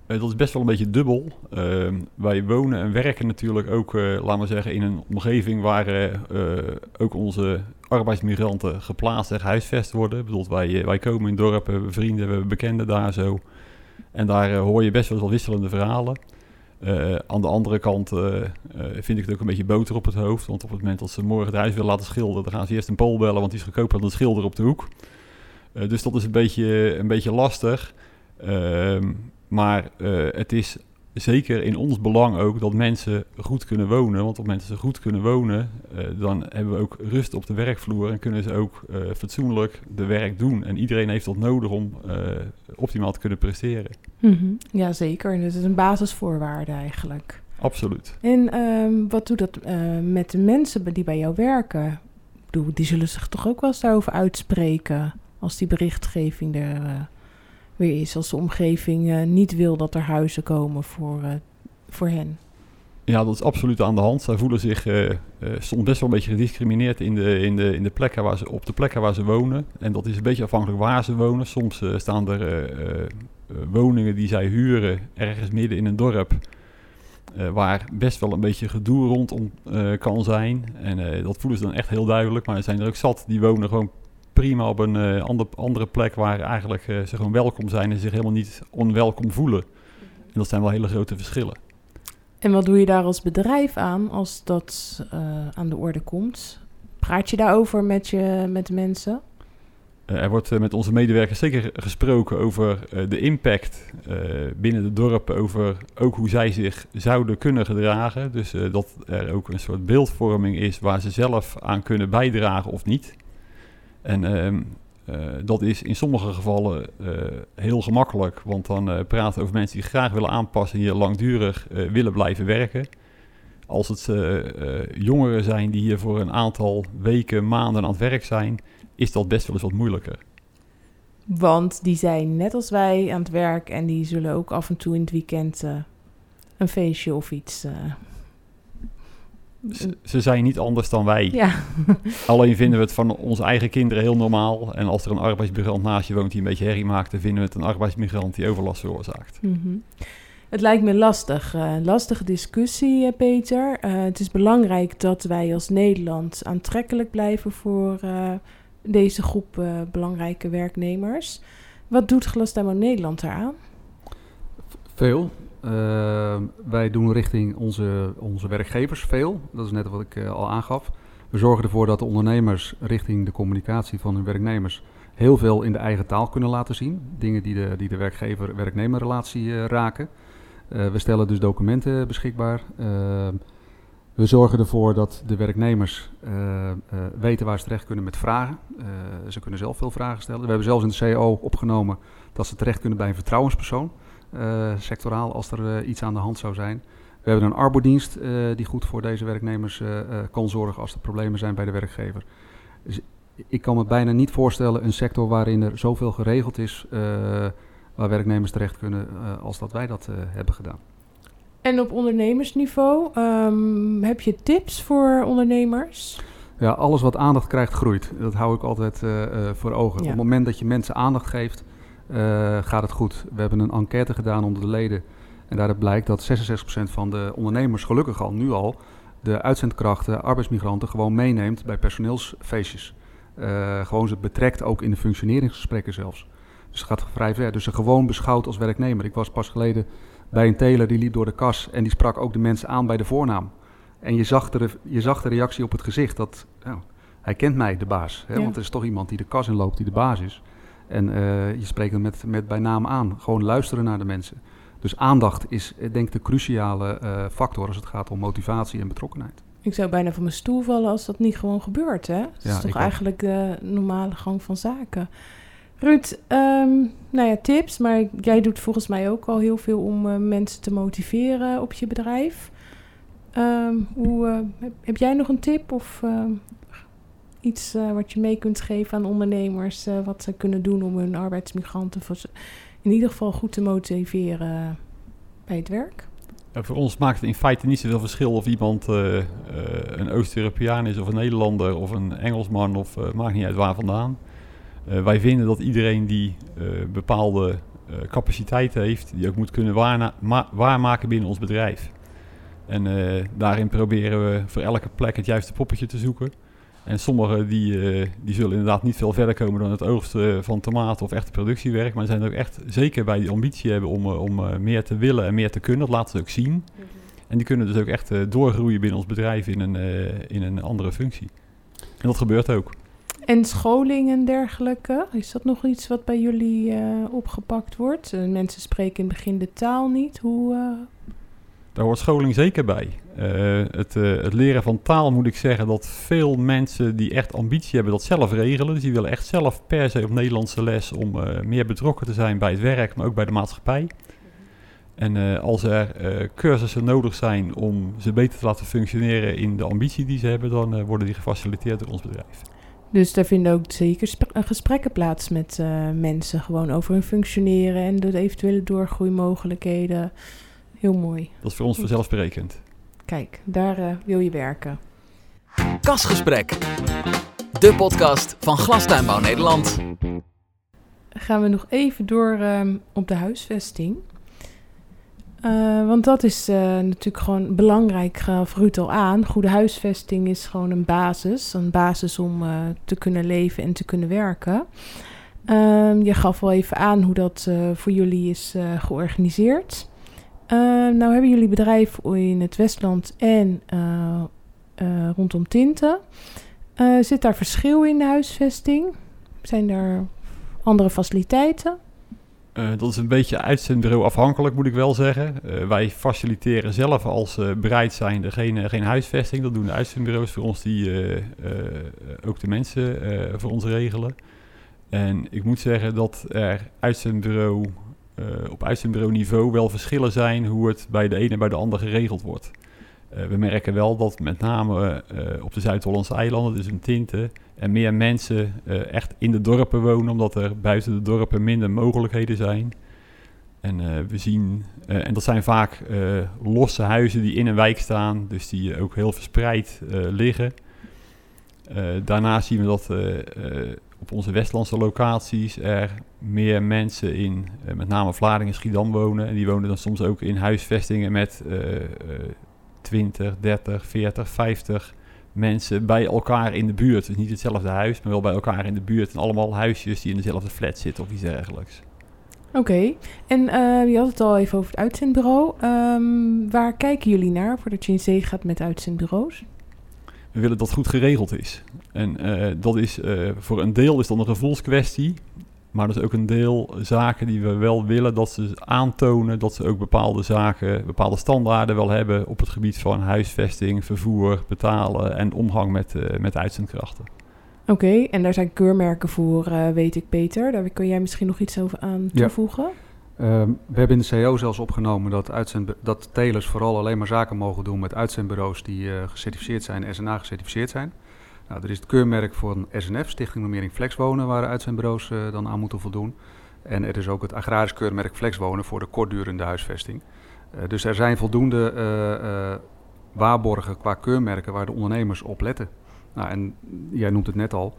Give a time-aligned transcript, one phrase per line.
[0.07, 1.33] Uh, dat is best wel een beetje dubbel.
[1.53, 5.89] Uh, wij wonen en werken natuurlijk ook, uh, laten we zeggen, in een omgeving waar
[5.89, 6.59] uh,
[6.99, 10.19] ook onze arbeidsmigranten geplaatst en gehuisvest worden.
[10.19, 13.39] Ik bedoel, wij, wij komen in dorpen, hebben vrienden, we hebben bekenden daar zo.
[14.11, 16.19] En daar hoor je best wel eens wisselende verhalen.
[17.27, 18.09] aan de andere kant
[18.93, 20.47] vind ik het ook een beetje boter op het hoofd.
[20.47, 22.75] Want op het moment dat ze morgen het huis willen laten schilderen, dan gaan ze
[22.75, 24.89] eerst een pool bellen, want die is goedkoper dan een schilder op de hoek.
[25.73, 27.95] dus dat is een beetje, een beetje lastig.
[29.49, 30.77] Ehm, maar uh, het is
[31.15, 34.25] zeker in ons belang ook dat mensen goed kunnen wonen.
[34.25, 38.11] Want op mensen goed kunnen wonen, uh, dan hebben we ook rust op de werkvloer
[38.11, 40.65] en kunnen ze ook uh, fatsoenlijk de werk doen.
[40.65, 41.95] En iedereen heeft dat nodig om
[42.75, 43.91] optimaal te kunnen presteren.
[44.21, 44.59] Mm -hmm.
[44.71, 45.37] Ja, zeker.
[45.37, 47.43] Dus het is een basisvoorwaarde eigenlijk.
[47.59, 48.17] Absoluut.
[48.21, 49.59] En um, wat doet dat
[50.03, 52.01] met de mensen die bij jou werken?
[52.75, 57.09] Die zullen zich toch ook wel eens daarover uitspreken als die berichtgeving er
[57.77, 61.31] weer is als de omgeving eh, niet wil dat er huizen komen voor, eh,
[61.89, 62.39] voor hen.
[63.05, 64.23] Ja, dat is absoluut aan de hand.
[64.23, 65.11] Zij voelen zich eh,
[65.59, 68.51] soms best wel een beetje gediscrimineerd in de, in, de, in de plekken waar ze,
[68.51, 69.67] op de plekken waar ze wonen.
[69.79, 71.47] En dat is een beetje afhankelijk waar ze wonen.
[71.47, 73.11] Soms staan er
[73.71, 76.33] woningen die zij huren ergens midden in een dorp.
[77.53, 79.51] waar best wel een beetje gedoe rondom
[79.99, 80.65] kan zijn.
[80.83, 82.47] En dat voelen ze dan echt heel duidelijk.
[82.47, 83.91] Maar er zijn er ook zat die wonen gewoon
[84.41, 87.99] prima op een eh, ander, andere plek waar eigenlijk eh, ze gewoon welkom zijn en
[87.99, 89.65] zich helemaal niet onwelkom voelen.
[90.01, 91.59] En dat zijn wel hele grote verschillen.
[92.39, 96.61] En wat doe je daar als bedrijf aan als dat eh, aan de orde komt?
[96.99, 99.21] Praat je daarover met, je, met de mensen?
[100.05, 102.79] Er wordt met onze medewerkers zeker gesproken over
[103.09, 103.93] de impact
[104.57, 108.33] binnen de dorpen, over ook hoe zij zich zouden kunnen gedragen.
[108.33, 112.85] Dus dat er ook een soort beeldvorming is waar ze zelf aan kunnen bijdragen of
[112.85, 113.15] niet.
[114.07, 114.63] En ehm,
[115.05, 117.09] eh, dat is in sommige gevallen eh,
[117.55, 121.67] heel gemakkelijk, want dan eh, praten over mensen die graag willen aanpassen en hier langdurig
[121.71, 122.89] willen blijven werken.
[123.67, 124.09] Als het
[124.95, 128.59] jongeren zijn die hier voor een aantal weken, maanden aan het werk zijn,
[128.95, 130.19] is dat best wel eens wat moeilijker.
[131.25, 134.77] Want die zijn net als wij aan het werk en die zullen ook af en
[134.77, 135.65] toe in het weekend
[136.57, 137.67] een feestje of iets.
[139.73, 141.31] Ze, ze zijn niet anders dan wij.
[141.33, 141.51] ja,
[142.27, 144.75] Alleen vinden we het van onze eigen kinderen heel normaal.
[144.75, 147.39] En als er een arbeidsmigrant naast je woont die een beetje herrie maakt, dan vinden
[147.43, 149.39] we het een arbeidsmigrant die overlast veroorzaakt.
[149.43, 149.75] Mhm.
[150.49, 151.55] Het lijkt me lastig.
[151.55, 153.79] eh, lastige discussie, eh, Peter.
[153.81, 158.31] Eh, het is belangrijk dat wij als Nederland aantrekkelijk blijven voor eh,
[158.83, 161.41] deze groep eh, belangrijke werknemers.
[161.89, 163.55] Wat doet Glasdamo Nederland daaraan?
[164.95, 165.31] Veel.
[165.67, 169.41] Eh, wij doen richting onze, onze werkgevers veel.
[169.53, 170.91] Dat is net wat ik eh, al aangaf.
[171.31, 174.83] We zorgen ervoor dat de ondernemers richting de communicatie van hun werknemers
[175.15, 177.01] heel veel in de eigen taal kunnen laten zien.
[177.19, 180.09] Dingen die de, die de werkgever-werknemerrelatie eh, raken.
[180.69, 182.63] We stellen dus documenten beschikbaar.
[184.15, 186.11] We zorgen ervoor dat de werknemers
[187.19, 188.59] weten waar ze terecht kunnen met vragen.
[189.29, 190.41] Ze kunnen zelf veel vragen stellen.
[190.41, 191.99] We hebben zelfs in de CO opgenomen
[192.33, 193.91] dat ze terecht kunnen bij een vertrouwenspersoon
[194.79, 196.83] sectoraal als er eh, iets aan de hand zou zijn.
[197.23, 200.93] We hebben een arbodienst eh, die goed voor deze werknemers eh, eh, kan zorgen als
[200.93, 202.25] er problemen zijn bij de werkgever.
[202.83, 203.01] Dus
[203.49, 207.01] ik kan me bijna niet voorstellen een sector waarin er zoveel geregeld is eh,
[207.95, 210.79] waar werknemers terecht kunnen eh, als dat wij dat eh, hebben gedaan.
[211.61, 216.21] En op ondernemersniveau, ehm, heb je tips voor ondernemers?
[216.59, 218.13] Ja, alles wat aandacht krijgt groeit.
[218.21, 219.99] Dat hou ik altijd eh, eh, voor ogen.
[219.99, 220.03] Ja.
[220.03, 221.66] Op het moment dat je mensen aandacht geeft, eh,
[222.63, 223.25] gaat het goed.
[223.35, 225.03] We hebben een enquête gedaan onder de leden.
[225.49, 228.77] En daaruit blijkt dat 66% van de ondernemers gelukkig al nu al
[229.27, 232.95] de uitzendkrachten, arbeidsmigranten gewoon meeneemt bij personeelsfeestjes.
[233.35, 236.29] Eh, gewoon ze betrekt ook in de functioneringsgesprekken zelfs.
[236.71, 237.53] Dus het gaat vrij ver.
[237.53, 239.05] Dus ze gewoon beschouwt als werknemer.
[239.05, 239.87] Ik was pas geleden
[240.29, 242.87] bij een teler die liep door de kas en die sprak ook de mensen aan
[242.87, 243.51] bij de voornaam.
[244.01, 246.79] En je zag de, je zag de reactie op het gezicht dat ja,
[247.21, 248.25] hij kent mij, de baas.
[248.27, 248.35] Hè?
[248.35, 248.41] Ja.
[248.41, 250.43] Want er is toch iemand die de kas inloopt, die de baas is.
[250.89, 253.17] En eh, je spreekt hem met, met bij naam aan.
[253.19, 254.41] Gewoon luisteren naar de mensen.
[254.81, 258.81] Dus aandacht is eh, denk ik de cruciale eh, factor als het gaat om motivatie
[258.81, 259.43] en betrokkenheid.
[259.61, 262.07] Ik zou bijna van mijn stoel vallen als dat niet gewoon gebeurt.
[262.07, 262.21] Hè?
[262.21, 262.81] Dat Ja, is toch ook.
[262.81, 265.09] eigenlijk de normale gang van zaken.
[265.79, 266.69] Ruud, ehm,
[267.11, 267.79] nou ja, tips.
[267.79, 271.87] Maar jij doet volgens mij ook al heel veel om mensen te motiveren op je
[271.87, 272.51] bedrijf.
[273.31, 276.31] Ehm, hoe, heb, heb jij nog een tip of ehm,
[277.47, 279.87] iets eh, wat je mee kunt geven aan ondernemers?
[279.87, 282.17] eh, wat ze kunnen doen om hun arbeidsmigranten voor
[282.83, 284.79] in ieder geval goed te motiveren
[285.45, 286.09] bij het werk?
[286.53, 289.15] Voor ons maakt het in feite niet zoveel verschil of iemand eh,
[289.87, 294.19] een Oost-Europeaan is of een Nederlander of een Engelsman of maakt niet uit waar vandaan.
[294.85, 296.37] Wij vinden dat iedereen die
[296.93, 297.59] bepaalde
[298.11, 299.75] capaciteiten heeft, die ook moet kunnen
[300.53, 301.91] waarmaken binnen ons bedrijf.
[302.67, 302.85] En
[303.37, 306.33] daarin proberen we voor elke plek het juiste poppetje te zoeken.
[306.87, 310.61] En sommigen die, eh, die zullen inderdaad niet veel verder komen dan het oogsten van
[310.61, 311.95] tomaten of echte productiewerk.
[311.95, 314.85] Maar zijn er ook echt zeker bij die ambitie hebben om, eh, om eh, meer
[314.85, 315.87] te willen en meer te kunnen.
[315.87, 316.65] Dat laten ze ook zien.
[317.29, 319.77] En die kunnen dus ook echt doorgroeien binnen ons bedrijf in een,
[320.29, 321.29] in een andere functie.
[321.81, 322.71] En dat gebeurt ook.
[323.25, 326.75] En scholing en dergelijke, is dat nog iets wat bij jullie
[327.11, 328.13] opgepakt wordt?
[328.13, 330.19] Mensen spreken in het begin de taal niet.
[330.19, 330.77] Hoe,
[331.73, 332.89] Daar hoort scholing zeker bij.
[333.17, 337.35] Eh, het, eh, het leren van taal moet ik zeggen dat veel mensen die echt
[337.35, 338.75] ambitie hebben dat zelf regelen.
[338.75, 342.13] Dus die willen echt zelf per se op Nederlandse les om eh, meer betrokken te
[342.13, 343.87] zijn bij het werk, maar ook bij de maatschappij.
[344.95, 350.05] En als er cursussen nodig zijn om ze beter te laten functioneren in de ambitie
[350.05, 352.43] die ze hebben, dan worden die gefaciliteerd door ons bedrijf.
[352.93, 355.59] Dus daar vinden ook zeker sp- gesprekken plaats met
[355.95, 356.41] mensen.
[356.41, 360.13] Gewoon over hun functioneren en de eventuele doorgroeimogelijkheden.
[360.79, 361.31] Heel mooi.
[361.41, 362.61] Dat is voor ons vanzelfsprekend.
[363.07, 364.79] Kijk, daar eh, wil je werken.
[365.81, 366.59] Kasgesprek.
[367.61, 369.79] De podcast van Glastuinbouw Nederland.
[371.09, 373.97] gaan we nog even door ehm, op de huisvesting.
[375.41, 379.27] Eh, want dat is eh, natuurlijk gewoon belangrijk, gaf Ruud al aan.
[379.27, 381.55] Goede huisvesting is gewoon een basis.
[381.55, 382.45] Een basis om
[382.85, 384.67] te kunnen leven en te kunnen werken.
[385.45, 389.89] Ehm, je gaf al even aan hoe dat voor jullie is georganiseerd.
[390.47, 394.25] Ehm, nou hebben jullie bedrijf in het Westland en eh,
[394.75, 395.99] eh, rondom Tinten.
[396.77, 398.95] Eh, zit daar verschil in de huisvesting?
[399.43, 400.07] Zijn er
[400.63, 401.79] andere faciliteiten?
[402.53, 405.35] Eh, dat is een beetje uitzendbureau afhankelijk, moet ik wel zeggen.
[405.45, 409.43] Eh, wij faciliteren zelf als bereid zijnde geen, geen huisvesting.
[409.43, 410.91] Dat doen de uitzendbureaus voor ons die
[412.27, 413.01] ook de mensen
[413.41, 414.15] voor ons regelen.
[414.89, 417.65] En ik moet zeggen dat er uitzendbureau,
[418.51, 421.79] op uitzendbureau niveau wel verschillen zijn hoe het bij de ene en bij de ander
[421.79, 422.51] geregeld wordt.
[423.29, 425.05] we merken wel dat met name
[425.43, 430.11] op de Zuid-Hollandse eilanden, dus in Tinten, en meer mensen echt in de dorpen wonen,
[430.11, 432.73] omdat er buiten de dorpen minder mogelijkheden zijn.
[433.61, 435.83] En we zien, en dat zijn vaak
[436.43, 440.53] losse huizen die in een wijk staan, dus die ook heel verspreid liggen.
[442.05, 442.91] daarnaast zien we dat
[443.99, 449.27] op onze Westlandse locaties er meer mensen in, met name Vlaardingen en Schiedam wonen.
[449.27, 451.43] En die wonen dan soms ook in huisvestingen met
[452.81, 454.95] 20, 30, 40, 50
[455.33, 457.07] mensen bij elkaar in de buurt.
[457.07, 459.13] Dus niet hetzelfde huis, maar wel bij elkaar in de buurt.
[459.13, 461.83] En allemaal huisjes die in dezelfde flat zitten of iets dergelijks.
[462.49, 462.97] Oké, okay.
[463.27, 465.55] en uh, je had het al even over het uitzendbureau.
[465.65, 469.45] Um, waar kijken jullie naar voordat je in zee gaat met uitzendbureaus?
[470.33, 471.63] We willen dat goed geregeld is.
[471.97, 475.15] En uh, dat is uh, voor een deel is dan een gevoelskwestie.
[475.71, 479.55] Maar dat is ook een deel zaken die we wel willen dat ze aantonen dat
[479.55, 485.17] ze ook bepaalde zaken, bepaalde standaarden wel hebben op het gebied van huisvesting, vervoer, betalen
[485.17, 487.05] en omgang met, uh, met uitzendkrachten.
[487.63, 490.53] Oké, okay, en daar zijn keurmerken voor, uh, weet ik Peter.
[490.53, 492.69] Daar kun jij misschien nog iets over aan toevoegen?
[493.19, 493.41] Ja.
[493.41, 497.07] Um, we hebben in de CO zelfs opgenomen dat, uitzend, dat telers vooral alleen maar
[497.07, 500.93] zaken mogen doen met uitzendbureaus die uh, gecertificeerd zijn, SNA gecertificeerd zijn.
[501.49, 505.49] Nou, er is het keurmerk voor een SNF, Stichting Normering Flexwonen, waar uitzendbureaus uh, dan
[505.49, 506.15] aan moeten voldoen.
[506.63, 510.03] En er is ook het agrarisch keurmerk Flexwonen voor de kortdurende huisvesting.
[510.55, 512.55] Uh, dus er zijn voldoende uh,
[513.13, 515.69] waarborgen qua keurmerken waar de ondernemers op letten.
[516.13, 516.55] Nou, en
[516.91, 517.77] jij noemt het net al,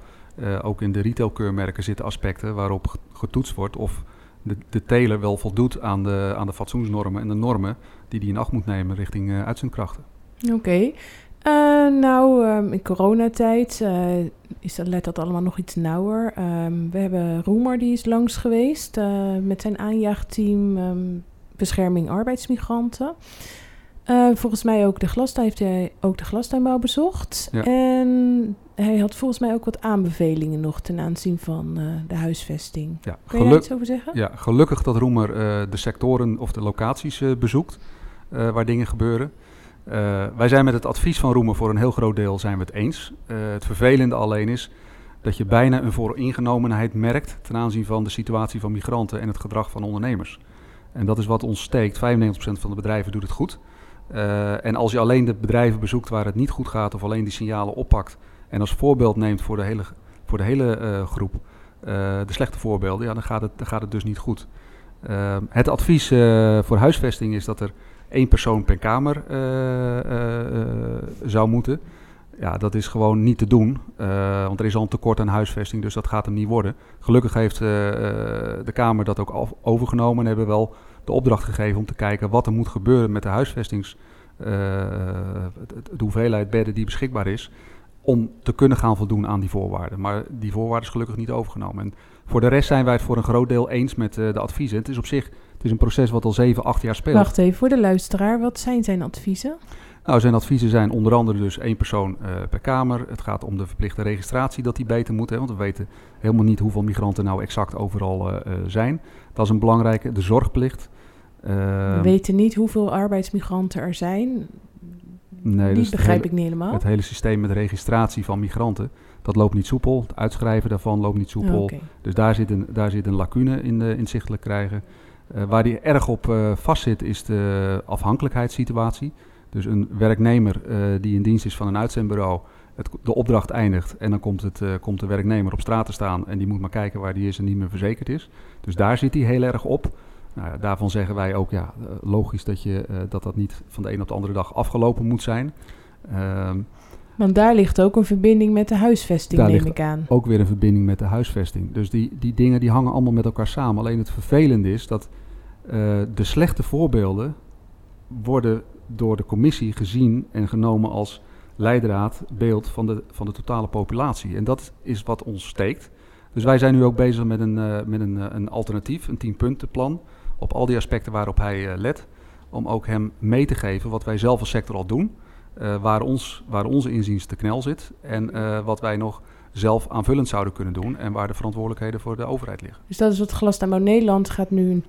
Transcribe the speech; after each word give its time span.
ook 0.61 0.81
in 0.81 0.91
de 0.91 1.01
retailkeurmerken 1.01 1.83
zitten 1.83 2.05
aspecten 2.05 2.55
waarop 2.55 2.95
getoetst 3.13 3.55
wordt 3.55 3.75
of 3.75 4.03
de, 4.41 4.57
de 4.69 4.83
teler 4.83 5.19
wel 5.19 5.37
voldoet 5.37 5.81
aan 5.81 6.03
de, 6.03 6.33
aan 6.37 6.47
de 6.47 6.53
fatsoensnormen 6.53 7.21
en 7.21 7.27
de 7.27 7.33
normen 7.33 7.77
die 8.07 8.19
die 8.19 8.29
in 8.29 8.37
acht 8.37 8.51
moet 8.51 8.65
nemen 8.65 8.95
richting 8.95 9.43
uitzendkrachten. 9.43 10.03
Oké. 10.53 10.91
Uh, 11.47 11.53
nou, 11.99 12.47
um, 12.47 12.73
in 12.73 12.81
coronatijd 12.81 13.79
uh, 13.83 14.17
is 14.59 14.75
dat, 14.75 14.87
let 14.87 15.03
dat 15.03 15.19
allemaal 15.19 15.41
nog 15.41 15.57
iets 15.57 15.75
nauwer. 15.75 16.33
Um, 16.65 16.91
we 16.91 16.97
hebben 16.97 17.43
Roemer, 17.43 17.77
die 17.77 17.93
is 17.93 18.05
langs 18.05 18.37
geweest 18.37 18.97
uh, 18.97 19.35
met 19.41 19.61
zijn 19.61 19.79
aanjaagteam 19.79 20.77
um, 20.77 21.23
bescherming 21.55 22.09
arbeidsmigranten. 22.09 23.13
volgens 24.33 24.63
mij 24.63 24.87
ook 24.87 24.99
de 24.99 25.07
glastuin, 25.07 25.45
heeft 25.45 25.59
hij 25.59 25.91
ook 26.01 26.17
de 26.17 26.23
glastuinbouw 26.23 26.79
bezocht. 26.79 27.49
Ja. 27.51 27.63
En 27.63 28.55
hij 28.75 28.97
had 28.97 29.15
volgens 29.15 29.39
mij 29.39 29.53
ook 29.53 29.65
wat 29.65 29.81
aanbevelingen 29.81 30.59
nog 30.59 30.81
ten 30.81 30.99
aanzien 30.99 31.37
van 31.37 31.79
de 32.07 32.15
huisvesting. 32.15 32.97
Ja, 33.01 33.17
Kun 33.27 33.43
je 33.43 33.49
daar 33.49 33.57
iets 33.57 33.71
over 33.71 33.85
zeggen? 33.85 34.11
Ja, 34.15 34.31
gelukkig 34.35 34.81
dat 34.81 34.95
Roemer 34.95 35.27
de 35.69 35.77
sectoren 35.77 36.37
of 36.37 36.51
de 36.51 36.61
locaties 36.61 37.23
bezoekt 37.39 37.79
waar 38.29 38.65
dingen 38.65 38.87
gebeuren. 38.87 39.31
Uh, 39.91 40.25
wij 40.35 40.47
zijn 40.47 40.65
met 40.65 40.73
het 40.73 40.85
advies 40.85 41.19
van 41.19 41.33
Roemen 41.33 41.55
voor 41.55 41.69
een 41.69 41.77
heel 41.77 41.91
groot 41.91 42.15
deel 42.15 42.39
zijn 42.39 42.57
we 42.57 42.63
het 42.63 42.73
eens. 42.73 43.13
Uh, 43.27 43.37
het 43.51 43.65
vervelende 43.65 44.15
alleen 44.15 44.49
is 44.49 44.71
dat 45.21 45.37
je 45.37 45.45
bijna 45.45 45.81
een 45.81 45.91
vooringenomenheid 45.91 46.93
merkt 46.93 47.39
ten 47.41 47.55
aanzien 47.55 47.85
van 47.85 48.03
de 48.03 48.09
situatie 48.09 48.59
van 48.59 48.71
migranten 48.71 49.21
en 49.21 49.27
het 49.27 49.39
gedrag 49.39 49.71
van 49.71 49.83
ondernemers. 49.83 50.39
En 50.91 51.05
dat 51.05 51.17
is 51.17 51.25
wat 51.25 51.43
ons 51.43 51.61
steekt. 51.61 51.97
95% 51.97 51.99
van 52.59 52.69
de 52.69 52.75
bedrijven 52.75 53.11
doet 53.11 53.21
het 53.21 53.31
goed. 53.31 53.59
Uh, 54.11 54.65
en 54.65 54.75
als 54.75 54.91
je 54.91 54.99
alleen 54.99 55.25
de 55.25 55.33
bedrijven 55.33 55.79
bezoekt 55.79 56.09
waar 56.09 56.25
het 56.25 56.35
niet 56.35 56.49
goed 56.49 56.67
gaat 56.67 56.95
of 56.95 57.03
alleen 57.03 57.23
die 57.23 57.33
signalen 57.33 57.73
oppakt 57.73 58.17
en 58.49 58.59
als 58.59 58.73
voorbeeld 58.73 59.15
neemt 59.15 59.41
voor 59.41 59.55
de 59.55 59.63
hele, 59.63 59.83
voor 60.25 60.37
de 60.37 60.43
hele 60.43 61.03
groep 61.05 61.33
de 62.25 62.25
slechte 62.33 62.59
voorbeelden, 62.59 63.07
ja, 63.07 63.13
dan, 63.13 63.23
gaat 63.23 63.41
het, 63.41 63.51
dan 63.55 63.67
gaat 63.67 63.81
het 63.81 63.91
dus 63.91 64.03
niet 64.03 64.17
goed. 64.17 64.47
het 65.49 65.67
advies 65.67 66.07
voor 66.65 66.77
huisvesting 66.77 67.33
is 67.33 67.45
dat 67.45 67.59
er 67.59 67.71
één 68.09 68.27
persoon 68.27 68.63
per 68.63 68.77
kamer 68.77 69.23
uh, 69.31 69.95
uh, 69.95 70.95
zou 71.25 71.47
moeten. 71.47 71.79
Ja, 72.39 72.57
dat 72.57 72.75
is 72.75 72.87
gewoon 72.87 73.23
niet 73.23 73.37
te 73.37 73.47
doen, 73.47 73.77
want 74.47 74.59
er 74.59 74.65
is 74.65 74.75
al 74.75 74.81
een 74.81 74.87
tekort 74.87 75.19
aan 75.19 75.27
huisvesting, 75.27 75.81
dus 75.81 75.93
dat 75.93 76.07
gaat 76.07 76.25
hem 76.25 76.33
niet 76.33 76.47
worden. 76.47 76.75
Gelukkig 76.99 77.33
heeft 77.33 77.57
de 77.57 78.71
Kamer 78.73 79.05
dat 79.05 79.19
ook 79.19 79.47
overgenomen 79.61 80.19
en 80.19 80.27
hebben 80.27 80.47
wel 80.47 80.75
de 81.03 81.11
opdracht 81.11 81.43
gegeven 81.43 81.79
om 81.79 81.85
te 81.85 81.93
kijken 81.93 82.29
wat 82.29 82.45
er 82.45 82.51
moet 82.51 82.67
gebeuren 82.67 83.11
met 83.11 83.23
de 83.23 83.29
huisvestings, 83.29 83.97
de 84.37 85.51
hoeveelheid 85.97 86.49
bedden 86.49 86.73
die 86.73 86.85
beschikbaar 86.85 87.27
is, 87.27 87.51
om 88.01 88.31
te 88.43 88.53
kunnen 88.53 88.77
gaan 88.77 88.97
voldoen 88.97 89.27
aan 89.27 89.39
die 89.39 89.49
voorwaarden. 89.49 89.99
Maar 89.99 90.23
die 90.29 90.51
voorwaarden 90.51 90.87
is 90.87 90.91
gelukkig 90.91 91.15
niet 91.15 91.31
overgenomen. 91.31 91.83
En 91.83 91.93
voor 92.27 92.41
de 92.41 92.47
rest 92.47 92.67
zijn 92.67 92.85
wij 92.85 92.93
het 92.93 93.01
voor 93.01 93.17
een 93.17 93.23
groot 93.23 93.49
deel 93.49 93.69
eens 93.69 93.95
met 93.95 94.13
de 94.13 94.39
adviezen. 94.39 94.77
Het 94.77 94.89
is 94.89 94.97
op 94.97 95.05
zich 95.05 95.29
het 95.57 95.65
is 95.65 95.71
een 95.71 95.77
proces 95.77 96.09
wat 96.09 96.25
al 96.25 96.31
7, 96.31 96.63
8 96.63 96.81
jaar 96.81 96.95
speelt. 96.95 97.15
Wacht 97.15 97.37
even, 97.37 97.57
voor 97.57 97.69
de 97.69 97.79
luisteraar, 97.79 98.39
wat 98.39 98.59
zijn 98.59 98.83
zijn 98.83 99.01
adviezen? 99.01 99.57
Nou, 100.05 100.19
zijn 100.19 100.33
adviezen 100.33 100.69
zijn 100.69 100.91
onder 100.91 101.13
andere 101.13 101.39
dus 101.39 101.57
één 101.57 101.77
persoon 101.77 102.17
uh, 102.21 102.27
per 102.49 102.59
kamer. 102.59 103.05
Het 103.09 103.21
gaat 103.21 103.43
om 103.43 103.57
de 103.57 103.67
verplichte 103.67 104.01
registratie, 104.01 104.63
dat 104.63 104.75
die 104.75 104.85
beter 104.85 105.13
moet. 105.13 105.29
Hè, 105.29 105.37
want 105.37 105.49
we 105.49 105.55
weten 105.55 105.87
helemaal 106.19 106.43
niet 106.43 106.59
hoeveel 106.59 106.81
migranten 106.81 107.23
nou 107.23 107.41
exact 107.41 107.75
overal 107.75 108.31
uh, 108.31 108.39
zijn. 108.67 109.01
Dat 109.33 109.45
is 109.45 109.51
een 109.51 109.59
belangrijke. 109.59 110.11
De 110.11 110.21
zorgplicht. 110.21 110.89
we 111.41 111.99
weten 112.01 112.35
niet 112.35 112.55
hoeveel 112.55 112.93
arbeidsmigranten 112.93 113.81
er 113.81 113.93
zijn. 113.93 114.47
Nee, 115.55 115.73
die 115.73 115.75
dus 115.75 115.89
begrijp 115.89 116.17
hele, 116.17 116.25
ik 116.25 116.31
niet 116.31 116.43
helemaal. 116.43 116.73
Het 116.73 116.83
hele 116.83 117.01
systeem 117.01 117.39
met 117.39 117.51
registratie 117.51 118.25
van 118.25 118.39
migranten, 118.39 118.91
dat 119.21 119.35
loopt 119.35 119.53
niet 119.53 119.65
soepel. 119.65 120.01
Het 120.01 120.15
uitschrijven 120.15 120.69
daarvan 120.69 120.99
loopt 120.99 121.17
niet 121.17 121.29
soepel. 121.29 121.57
Oh, 121.57 121.63
okay. 121.63 121.81
Dus 122.01 122.13
daar 122.13 122.35
zit 122.35 122.51
een, 122.51 122.65
daar 122.69 122.91
zit 122.91 123.07
een 123.07 123.15
lacune 123.15 123.61
in 123.61 123.79
de 123.79 123.97
inzichtelijk 123.97 124.41
krijgen. 124.41 124.83
Uh, 125.35 125.43
waar 125.43 125.63
die 125.63 125.79
erg 125.79 126.07
op 126.07 126.27
uh, 126.27 126.55
vastzit 126.55 127.03
is 127.03 127.23
de 127.23 127.83
afhankelijkheidssituatie. 127.85 129.13
Dus 129.49 129.65
een 129.65 129.89
werknemer 129.97 130.61
uh, 130.69 130.77
die 131.01 131.15
in 131.15 131.21
dienst 131.21 131.45
is 131.45 131.55
van 131.55 131.67
een 131.67 131.77
uitzendbureau 131.77 132.39
het, 132.77 132.89
de 133.03 133.15
opdracht 133.15 133.49
eindigt 133.49 133.97
en 133.97 134.09
dan 134.09 134.19
komt, 134.19 134.41
het, 134.41 134.61
eh, 134.61 134.69
komt 134.81 134.99
de 134.99 135.05
werknemer 135.05 135.53
op 135.53 135.61
straat 135.61 135.85
te 135.85 135.91
staan 135.91 136.27
en 136.27 136.37
die 136.37 136.47
moet 136.47 136.59
maar 136.59 136.69
kijken 136.69 136.99
waar 136.99 137.13
die 137.13 137.27
is 137.27 137.37
en 137.37 137.45
niet 137.45 137.57
meer 137.57 137.69
verzekerd 137.69 138.09
is. 138.09 138.29
Dus 138.61 138.75
daar 138.75 138.97
zit 138.97 139.13
hij 139.13 139.23
heel 139.23 139.43
erg 139.43 139.63
op. 139.63 139.97
Nou, 140.37 140.49
ja, 140.49 140.57
daarvan 140.57 140.89
zeggen 140.89 141.15
wij 141.15 141.35
ook, 141.35 141.51
ja, 141.51 141.73
eh, 141.79 141.85
logisch 142.01 142.43
dat, 142.43 142.63
je, 142.63 142.81
eh, 142.81 142.95
dat 143.09 143.23
dat 143.23 143.35
niet 143.35 143.63
van 143.67 143.83
de 143.83 143.91
een 143.93 144.01
op 144.01 144.07
de 144.07 144.13
andere 144.13 144.33
dag 144.33 144.55
afgelopen 144.55 145.05
moet 145.05 145.21
zijn. 145.21 145.53
Ehm, 146.11 146.59
Want 147.15 147.35
daar 147.35 147.55
ligt 147.55 147.81
ook 147.81 147.95
een 147.95 148.05
verbinding 148.05 148.53
met 148.53 148.67
de 148.67 148.75
huisvesting, 148.75 149.39
Daar 149.39 149.49
neem 149.49 149.57
ligt 149.57 149.69
ik 149.77 149.79
aan. 149.79 150.05
ook 150.07 150.25
weer 150.25 150.39
een 150.39 150.45
verbinding 150.47 150.85
met 150.85 150.99
de 150.99 151.05
huisvesting. 151.05 151.71
Dus 151.73 151.89
die, 151.89 152.17
die 152.19 152.33
dingen 152.33 152.59
die 152.59 152.71
hangen 152.71 152.91
allemaal 152.91 153.13
met 153.13 153.25
elkaar 153.25 153.47
samen. 153.47 153.77
Alleen 153.83 153.97
het 153.97 154.11
vervelende 154.11 154.71
is 154.71 154.87
dat 154.87 155.09
eh, 155.65 155.71
de 156.13 156.23
slechte 156.23 156.63
voorbeelden 156.63 157.35
worden 158.23 158.61
door 158.87 159.17
de 159.17 159.25
commissie 159.25 159.73
gezien 159.73 160.27
en 160.31 160.47
genomen 160.47 160.89
als 160.89 161.21
leidraad, 161.55 162.23
beeld 162.33 162.67
van 162.69 162.85
de, 162.85 163.03
van 163.11 163.25
de 163.25 163.31
totale 163.31 163.67
populatie. 163.67 164.35
En 164.35 164.43
dat 164.43 164.73
is 164.81 165.03
wat 165.03 165.23
ons 165.23 165.47
steekt. 165.47 165.91
Dus 166.33 166.43
wij 166.43 166.57
zijn 166.57 166.75
nu 166.75 166.83
ook 166.83 166.95
bezig 166.95 167.23
met 167.23 167.39
een, 167.39 167.57
eh, 167.57 167.85
met 167.85 167.99
een, 168.01 168.35
een 168.35 168.49
alternatief, 168.49 169.07
een 169.07 169.17
tienpuntenplan, 169.17 170.01
op 170.37 170.53
al 170.53 170.65
die 170.65 170.75
aspecten 170.75 171.11
waarop 171.11 171.37
hij 171.37 171.71
eh, 171.71 171.77
let. 171.77 172.05
Om 172.49 172.67
ook 172.67 172.87
hem 172.87 173.11
mee 173.19 173.45
te 173.45 173.55
geven 173.55 173.89
wat 173.89 174.03
wij 174.03 174.17
zelf 174.17 174.39
als 174.39 174.49
sector 174.49 174.75
al 174.75 174.85
doen, 174.85 175.11
eh, 175.53 175.75
waar, 175.81 176.01
ons, 176.01 176.43
waar 176.47 176.65
onze 176.65 176.91
inziens 176.91 177.25
te 177.25 177.35
knel 177.35 177.61
zit 177.61 177.91
en 178.01 178.33
eh, 178.33 178.65
wat 178.65 178.79
wij 178.79 178.97
nog 178.97 179.21
zelf 179.51 179.85
aanvullend 179.89 180.27
zouden 180.27 180.53
kunnen 180.53 180.73
doen 180.73 180.97
en 180.97 181.11
waar 181.11 181.27
de 181.27 181.33
verantwoordelijkheden 181.33 181.99
voor 181.99 182.15
de 182.15 182.25
overheid 182.25 182.61
liggen. 182.61 182.81
Dus 182.87 182.97
dat 182.97 183.11
is 183.13 183.19
wat 183.19 183.31
Glastuinbouw 183.31 183.79
Nederland 183.79 184.29
gaat 184.29 184.49
nu 184.51 184.71
een 184.71 184.83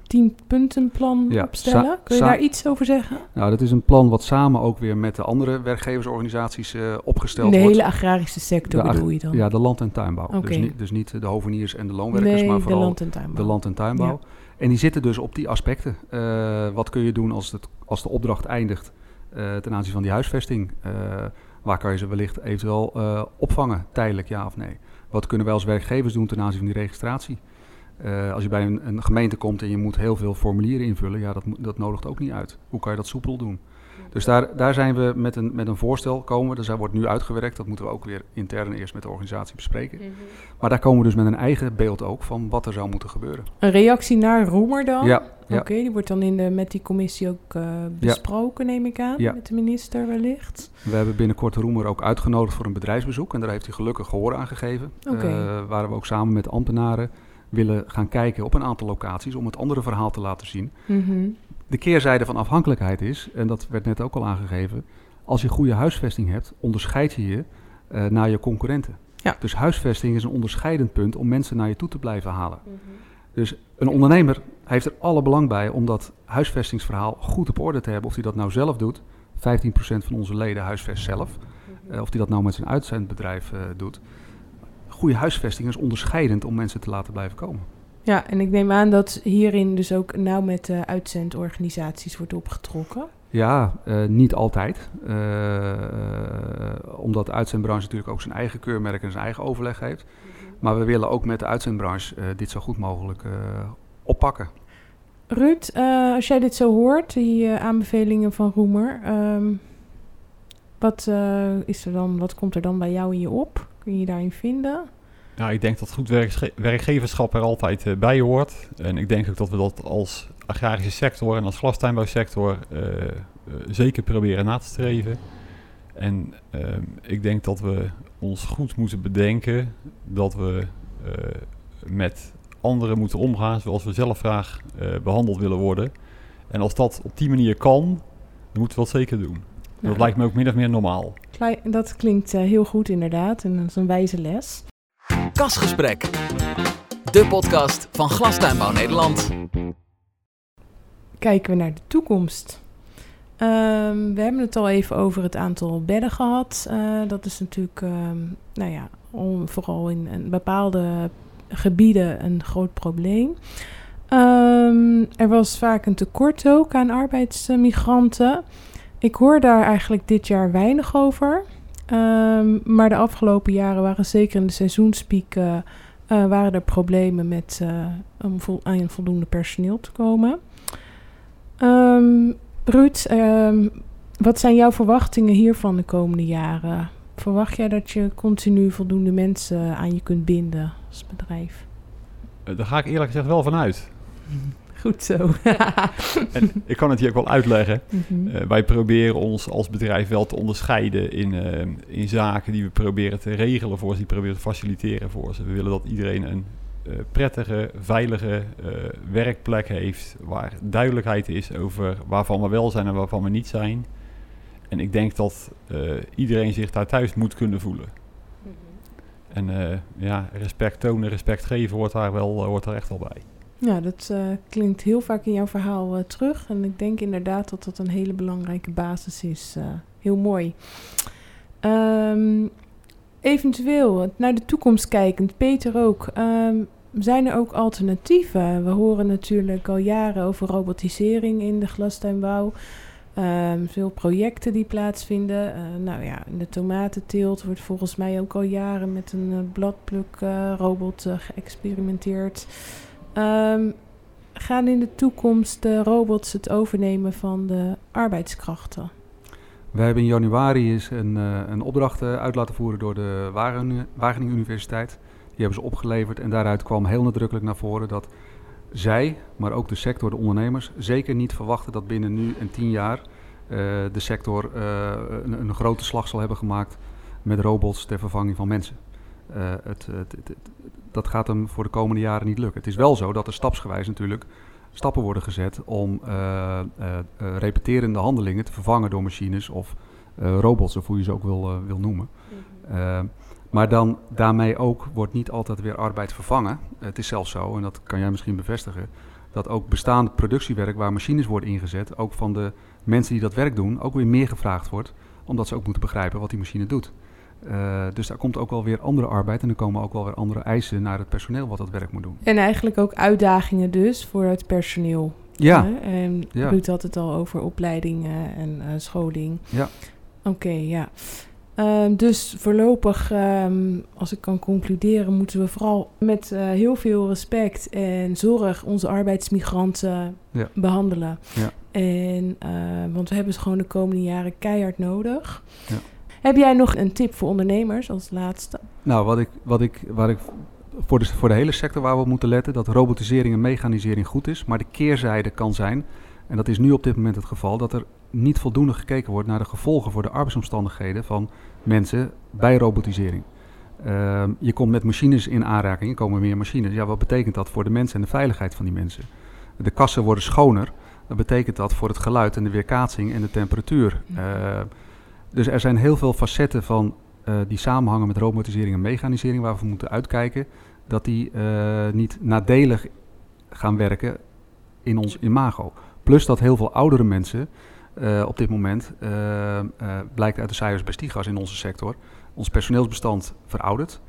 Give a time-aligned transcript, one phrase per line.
[0.52, 1.98] 10-puntenplan Ja, opstellen.
[2.04, 3.16] Kun je daar iets over zeggen?
[3.32, 7.58] Nou, dat is een plan wat samen ook weer met de andere werkgeversorganisaties opgesteld de
[7.60, 7.72] wordt.
[7.76, 9.32] hele agrarische sector De ag- bedoel je dan?
[9.32, 10.40] Ja, de land- en tuinbouw.
[10.40, 13.10] Dus, niet, dus niet de hoveniers en de loonwerkers, nee, maar de vooral land- en
[13.10, 13.34] tuinbouw.
[13.34, 14.20] de land- en tuinbouw.
[14.58, 15.96] En die zitten dus op die aspecten.
[16.10, 18.92] Eh, wat kun je doen als, het, als de opdracht eindigt
[19.28, 20.72] eh, ten aanzien van die huisvesting?
[20.80, 20.92] Eh,
[21.62, 22.92] waar kan je ze wellicht eventueel
[23.36, 24.78] opvangen, tijdelijk ja of nee?
[25.10, 27.38] Wat kunnen wij als werkgevers doen ten aanzien van die registratie?
[28.32, 31.32] Als je bij een, een gemeente komt en je moet heel veel formulieren invullen, ja,
[31.32, 32.58] dat, dat nodigt ook niet uit.
[32.68, 33.58] Hoe kan je dat soepel doen?
[34.18, 36.56] Dus daar, daar zijn we met een, met een voorstel komen.
[36.56, 37.56] Dus dat wordt nu uitgewerkt.
[37.56, 40.00] Dat moeten we ook weer intern eerst met de organisatie bespreken.
[40.60, 43.10] Maar daar komen we dus met een eigen beeld ook van wat er zou moeten
[43.10, 43.44] gebeuren.
[43.58, 45.06] Een reactie naar Roemer dan?
[45.06, 45.58] Ja, ja.
[45.58, 49.14] Oké, die wordt dan in de, met die commissie ook eh, besproken, neem ik aan.
[49.18, 49.32] Ja.
[49.32, 50.70] Met de minister wellicht.
[50.82, 53.34] We hebben binnenkort Roemer ook uitgenodigd voor een bedrijfsbezoek.
[53.34, 54.92] En daar heeft hij gelukkig gehoor aan gegeven.
[55.10, 55.26] Oké.
[55.26, 57.10] Eh, waar we ook samen met ambtenaren
[57.48, 60.70] willen gaan kijken op een aantal locaties om het andere verhaal te laten zien.
[60.86, 61.28] Mhm.
[61.68, 64.84] De keerzijde van afhankelijkheid is, en dat werd net ook al aangegeven,
[65.24, 67.44] als je goede huisvesting hebt, onderscheid je je
[67.88, 68.98] eh, naar je concurrenten.
[69.16, 69.36] Ja.
[69.38, 72.58] Dus huisvesting is een onderscheidend punt om mensen naar je toe te blijven halen.
[73.32, 77.90] Dus een ondernemer heeft er alle belang bij om dat huisvestingsverhaal goed op orde te
[77.90, 78.08] hebben.
[78.08, 79.02] Of hij dat nou zelf doet,
[79.36, 79.40] 15%
[79.80, 81.38] van onze leden huisvest zelf.
[81.90, 84.00] Eh, of hij dat nou met zijn uitzendbedrijf eh, doet.
[84.88, 87.60] Goede huisvesting is onderscheidend om mensen te laten blijven komen.
[88.08, 93.06] Ja, en ik neem aan dat hierin dus ook nauw met de uitzendorganisaties wordt opgetrokken.
[93.30, 94.90] Ja, eh, niet altijd.
[95.06, 95.72] Eh,
[96.96, 100.04] omdat de uitzendbranche natuurlijk ook zijn eigen keurmerk en zijn eigen overleg heeft.
[100.58, 103.22] Maar we willen ook met de uitzendbranche eh, dit zo goed mogelijk
[104.02, 104.48] oppakken.
[105.26, 105.70] Ruud,
[106.14, 109.52] als jij dit zo hoort, die aanbevelingen van Roemer, ehm,
[110.78, 111.10] wat,
[111.64, 113.66] is er dan, wat komt er dan bij jou in je op?
[113.78, 114.84] Kun je je daarin vinden?
[115.38, 118.68] Nou, ik denk dat goed werkge- werkgeverschap er altijd eh, bij hoort.
[118.76, 123.14] En ik denk ook dat we dat als agrarische sector en als glastuinbouwsector eh, eh,
[123.70, 125.18] zeker proberen na te streven.
[125.94, 129.74] En ehm, ik denk dat we ons goed moeten bedenken
[130.04, 130.66] dat we
[131.86, 135.92] met anderen moeten omgaan zoals we zelf graag eh, behandeld willen worden.
[136.50, 137.84] En als dat op die manier kan,
[138.52, 139.36] dan moeten we dat zeker doen.
[139.80, 141.12] Nou, dat lijkt me ook min of meer normaal.
[141.64, 144.64] dat klinkt heel goed inderdaad en dat is een wijze les.
[145.38, 146.00] Kasgesprek.
[147.12, 149.30] De podcast van Glastuinbouw Nederland.
[151.18, 152.62] Kijken we naar de toekomst.
[153.36, 156.66] Ehm, we hebben het al even over het aantal bedden gehad.
[156.70, 158.18] Eh, dat is natuurlijk, ehm,
[158.54, 158.88] nou ja,
[159.44, 161.10] vooral in, in bepaalde
[161.48, 163.36] gebieden een groot probleem.
[164.08, 168.44] Ehm, er was vaak een tekort ook aan arbeidsmigranten.
[168.98, 171.44] Ik hoor daar eigenlijk dit jaar weinig over.
[171.88, 175.64] Ehm, maar de afgelopen jaren waren zeker in de seizoenspieken
[176.06, 177.86] eh, waren er problemen met eh,
[178.20, 180.38] om vol- aan voldoende personeel te komen.
[181.56, 182.32] Ehm
[182.64, 183.68] Ruud, ehm,
[184.18, 186.88] wat zijn jouw verwachtingen hiervan de komende jaren?
[187.16, 191.66] Verwacht jij dat je continu voldoende mensen aan je kunt binden als bedrijf?
[192.44, 193.90] Eh, daar ga ik eerlijk gezegd wel vanuit.
[194.80, 195.30] Goed zo.
[196.32, 197.80] En ik kan het hier ook wel uitleggen.
[197.90, 198.28] Mhm.
[198.28, 202.70] Eh, wij proberen ons als bedrijf wel te onderscheiden in, eh, in zaken die we
[202.70, 205.44] proberen te regelen voor ze, die proberen te faciliteren voor ze.
[205.44, 206.44] We willen dat iedereen een
[206.82, 208.42] eh, prettige, veilige
[209.10, 213.86] werkplek heeft, waar duidelijkheid is over waarvan we wel zijn en waarvan we niet zijn.
[214.68, 215.50] En ik denk dat
[216.14, 217.98] iedereen zich daar thuis moet kunnen voelen.
[219.28, 223.22] En eh, ja, respect tonen, respect geven hoort daar, wel, hoort daar echt wel bij.
[223.60, 226.46] Ja, dat eh, klinkt heel vaak in jouw verhaal eh, terug.
[226.48, 229.54] En ik denk inderdaad dat dat een hele belangrijke basis is.
[229.56, 229.64] Eh,
[229.98, 230.54] heel mooi.
[231.60, 232.46] Ehm,
[233.20, 236.06] eventueel, naar de toekomst kijkend, Peter ook.
[236.14, 236.56] ehm,
[236.98, 238.64] zijn er ook alternatieven?
[238.64, 242.52] We horen natuurlijk al jaren over robotisering in de glastuinbouw.
[243.14, 245.54] Ehm, veel projecten die plaatsvinden.
[245.82, 251.06] Nou ja, in de tomatenteelt wordt volgens mij ook al jaren met een uh, bladpluk-robot
[251.18, 252.46] geëxperimenteerd.
[253.18, 253.70] Ehm,
[254.32, 258.90] gaan in de toekomst de robots het overnemen van de arbeidskrachten?
[259.70, 263.30] We hebben in januari eens een, een opdracht uit laten voeren door de
[263.94, 264.98] Wageningen Universiteit.
[265.28, 268.08] Die hebben ze opgeleverd en daaruit kwam heel nadrukkelijk naar voren dat
[268.72, 272.70] zij, maar ook de sector, de ondernemers, zeker niet verwachten dat binnen nu en tien
[272.70, 273.56] jaar uh,
[273.92, 276.76] de sector een, een, grote slag zal hebben gemaakt
[277.22, 278.76] met robots ter vervanging van mensen.
[279.62, 280.16] Het, het,
[280.90, 282.60] dat gaat hem voor de komende jaren niet lukken.
[282.60, 284.24] Het is wel zo dat er stapsgewijs natuurlijk
[284.70, 286.00] stappen worden gezet om
[287.16, 289.74] repeterende handelingen te vervangen door machines of
[290.16, 292.08] robots, of hoe je ze ook wil, wil noemen.
[292.70, 293.10] Mm
[293.50, 296.58] maar dan daarmee ook wordt niet altijd weer arbeid vervangen.
[296.78, 298.88] Het is zelfs zo, en dat kan jij misschien bevestigen,
[299.32, 302.52] dat ook bestaand productiewerk waar machines worden ingezet, ook van de
[302.84, 306.20] mensen die dat werk doen, ook weer meer gevraagd wordt, omdat ze ook moeten begrijpen
[306.20, 306.92] wat die machine doet.
[307.46, 310.14] Uh, dus daar komt ook wel weer andere arbeid en er komen ook wel weer
[310.14, 312.16] andere eisen naar het personeel wat dat werk moet doen.
[312.22, 315.12] En eigenlijk ook uitdagingen dus voor het personeel.
[315.32, 315.66] Ja.
[315.82, 316.48] En ja.
[316.48, 319.38] Ruud had het al over opleidingen en uh, scholing.
[319.48, 319.68] Ja.
[320.24, 320.88] Oké, ja.
[321.54, 327.08] Ehm, dus voorlopig, um, als ik kan concluderen, moeten we vooral met uh, heel veel
[327.08, 330.48] respect en zorg onze arbeidsmigranten ja.
[330.54, 331.18] behandelen.
[331.34, 331.50] Ja.
[331.70, 332.36] En,
[332.92, 335.42] want we hebben ze gewoon de komende jaren keihard nodig.
[335.68, 335.76] Ja.
[336.20, 338.60] Heb jij nog een tip voor ondernemers als laatste?
[338.82, 340.18] Nou, wat ik, wat ik, waar ik
[340.86, 344.06] voor de, voor de hele sector waar we op moeten letten, dat robotisering en mechanisering
[344.06, 344.44] goed is.
[344.44, 345.84] Maar de keerzijde kan zijn,
[346.26, 349.28] en dat is nu op dit moment het geval, dat er niet voldoende gekeken wordt
[349.28, 351.30] naar de gevolgen voor de arbeidsomstandigheden van
[351.62, 353.22] mensen bij robotisering.
[353.86, 356.72] Uh, je komt met machines in aanraking, er komen meer machines.
[356.72, 359.04] Ja, wat betekent dat voor de mensen en de veiligheid van die mensen?
[359.56, 360.72] De kassen worden schoner.
[361.06, 364.02] Wat betekent dat voor het geluid en de weerkaatsing en de temperatuur?
[364.10, 364.60] Uh,
[365.30, 366.94] dus er zijn heel veel facetten van
[367.28, 370.46] uh, die samenhangen met robotisering en mechanisering waar we moeten uitkijken.
[370.86, 372.86] Dat die uh, niet nadelig
[373.50, 374.16] gaan werken
[374.82, 375.72] in ons imago.
[376.02, 377.48] Plus dat heel veel oudere mensen
[377.98, 378.92] uh, op dit moment,
[380.14, 381.96] blijkt uit de cijfers bij Stigas in onze sector,
[382.34, 384.00] ons personeelsbestand veroudert.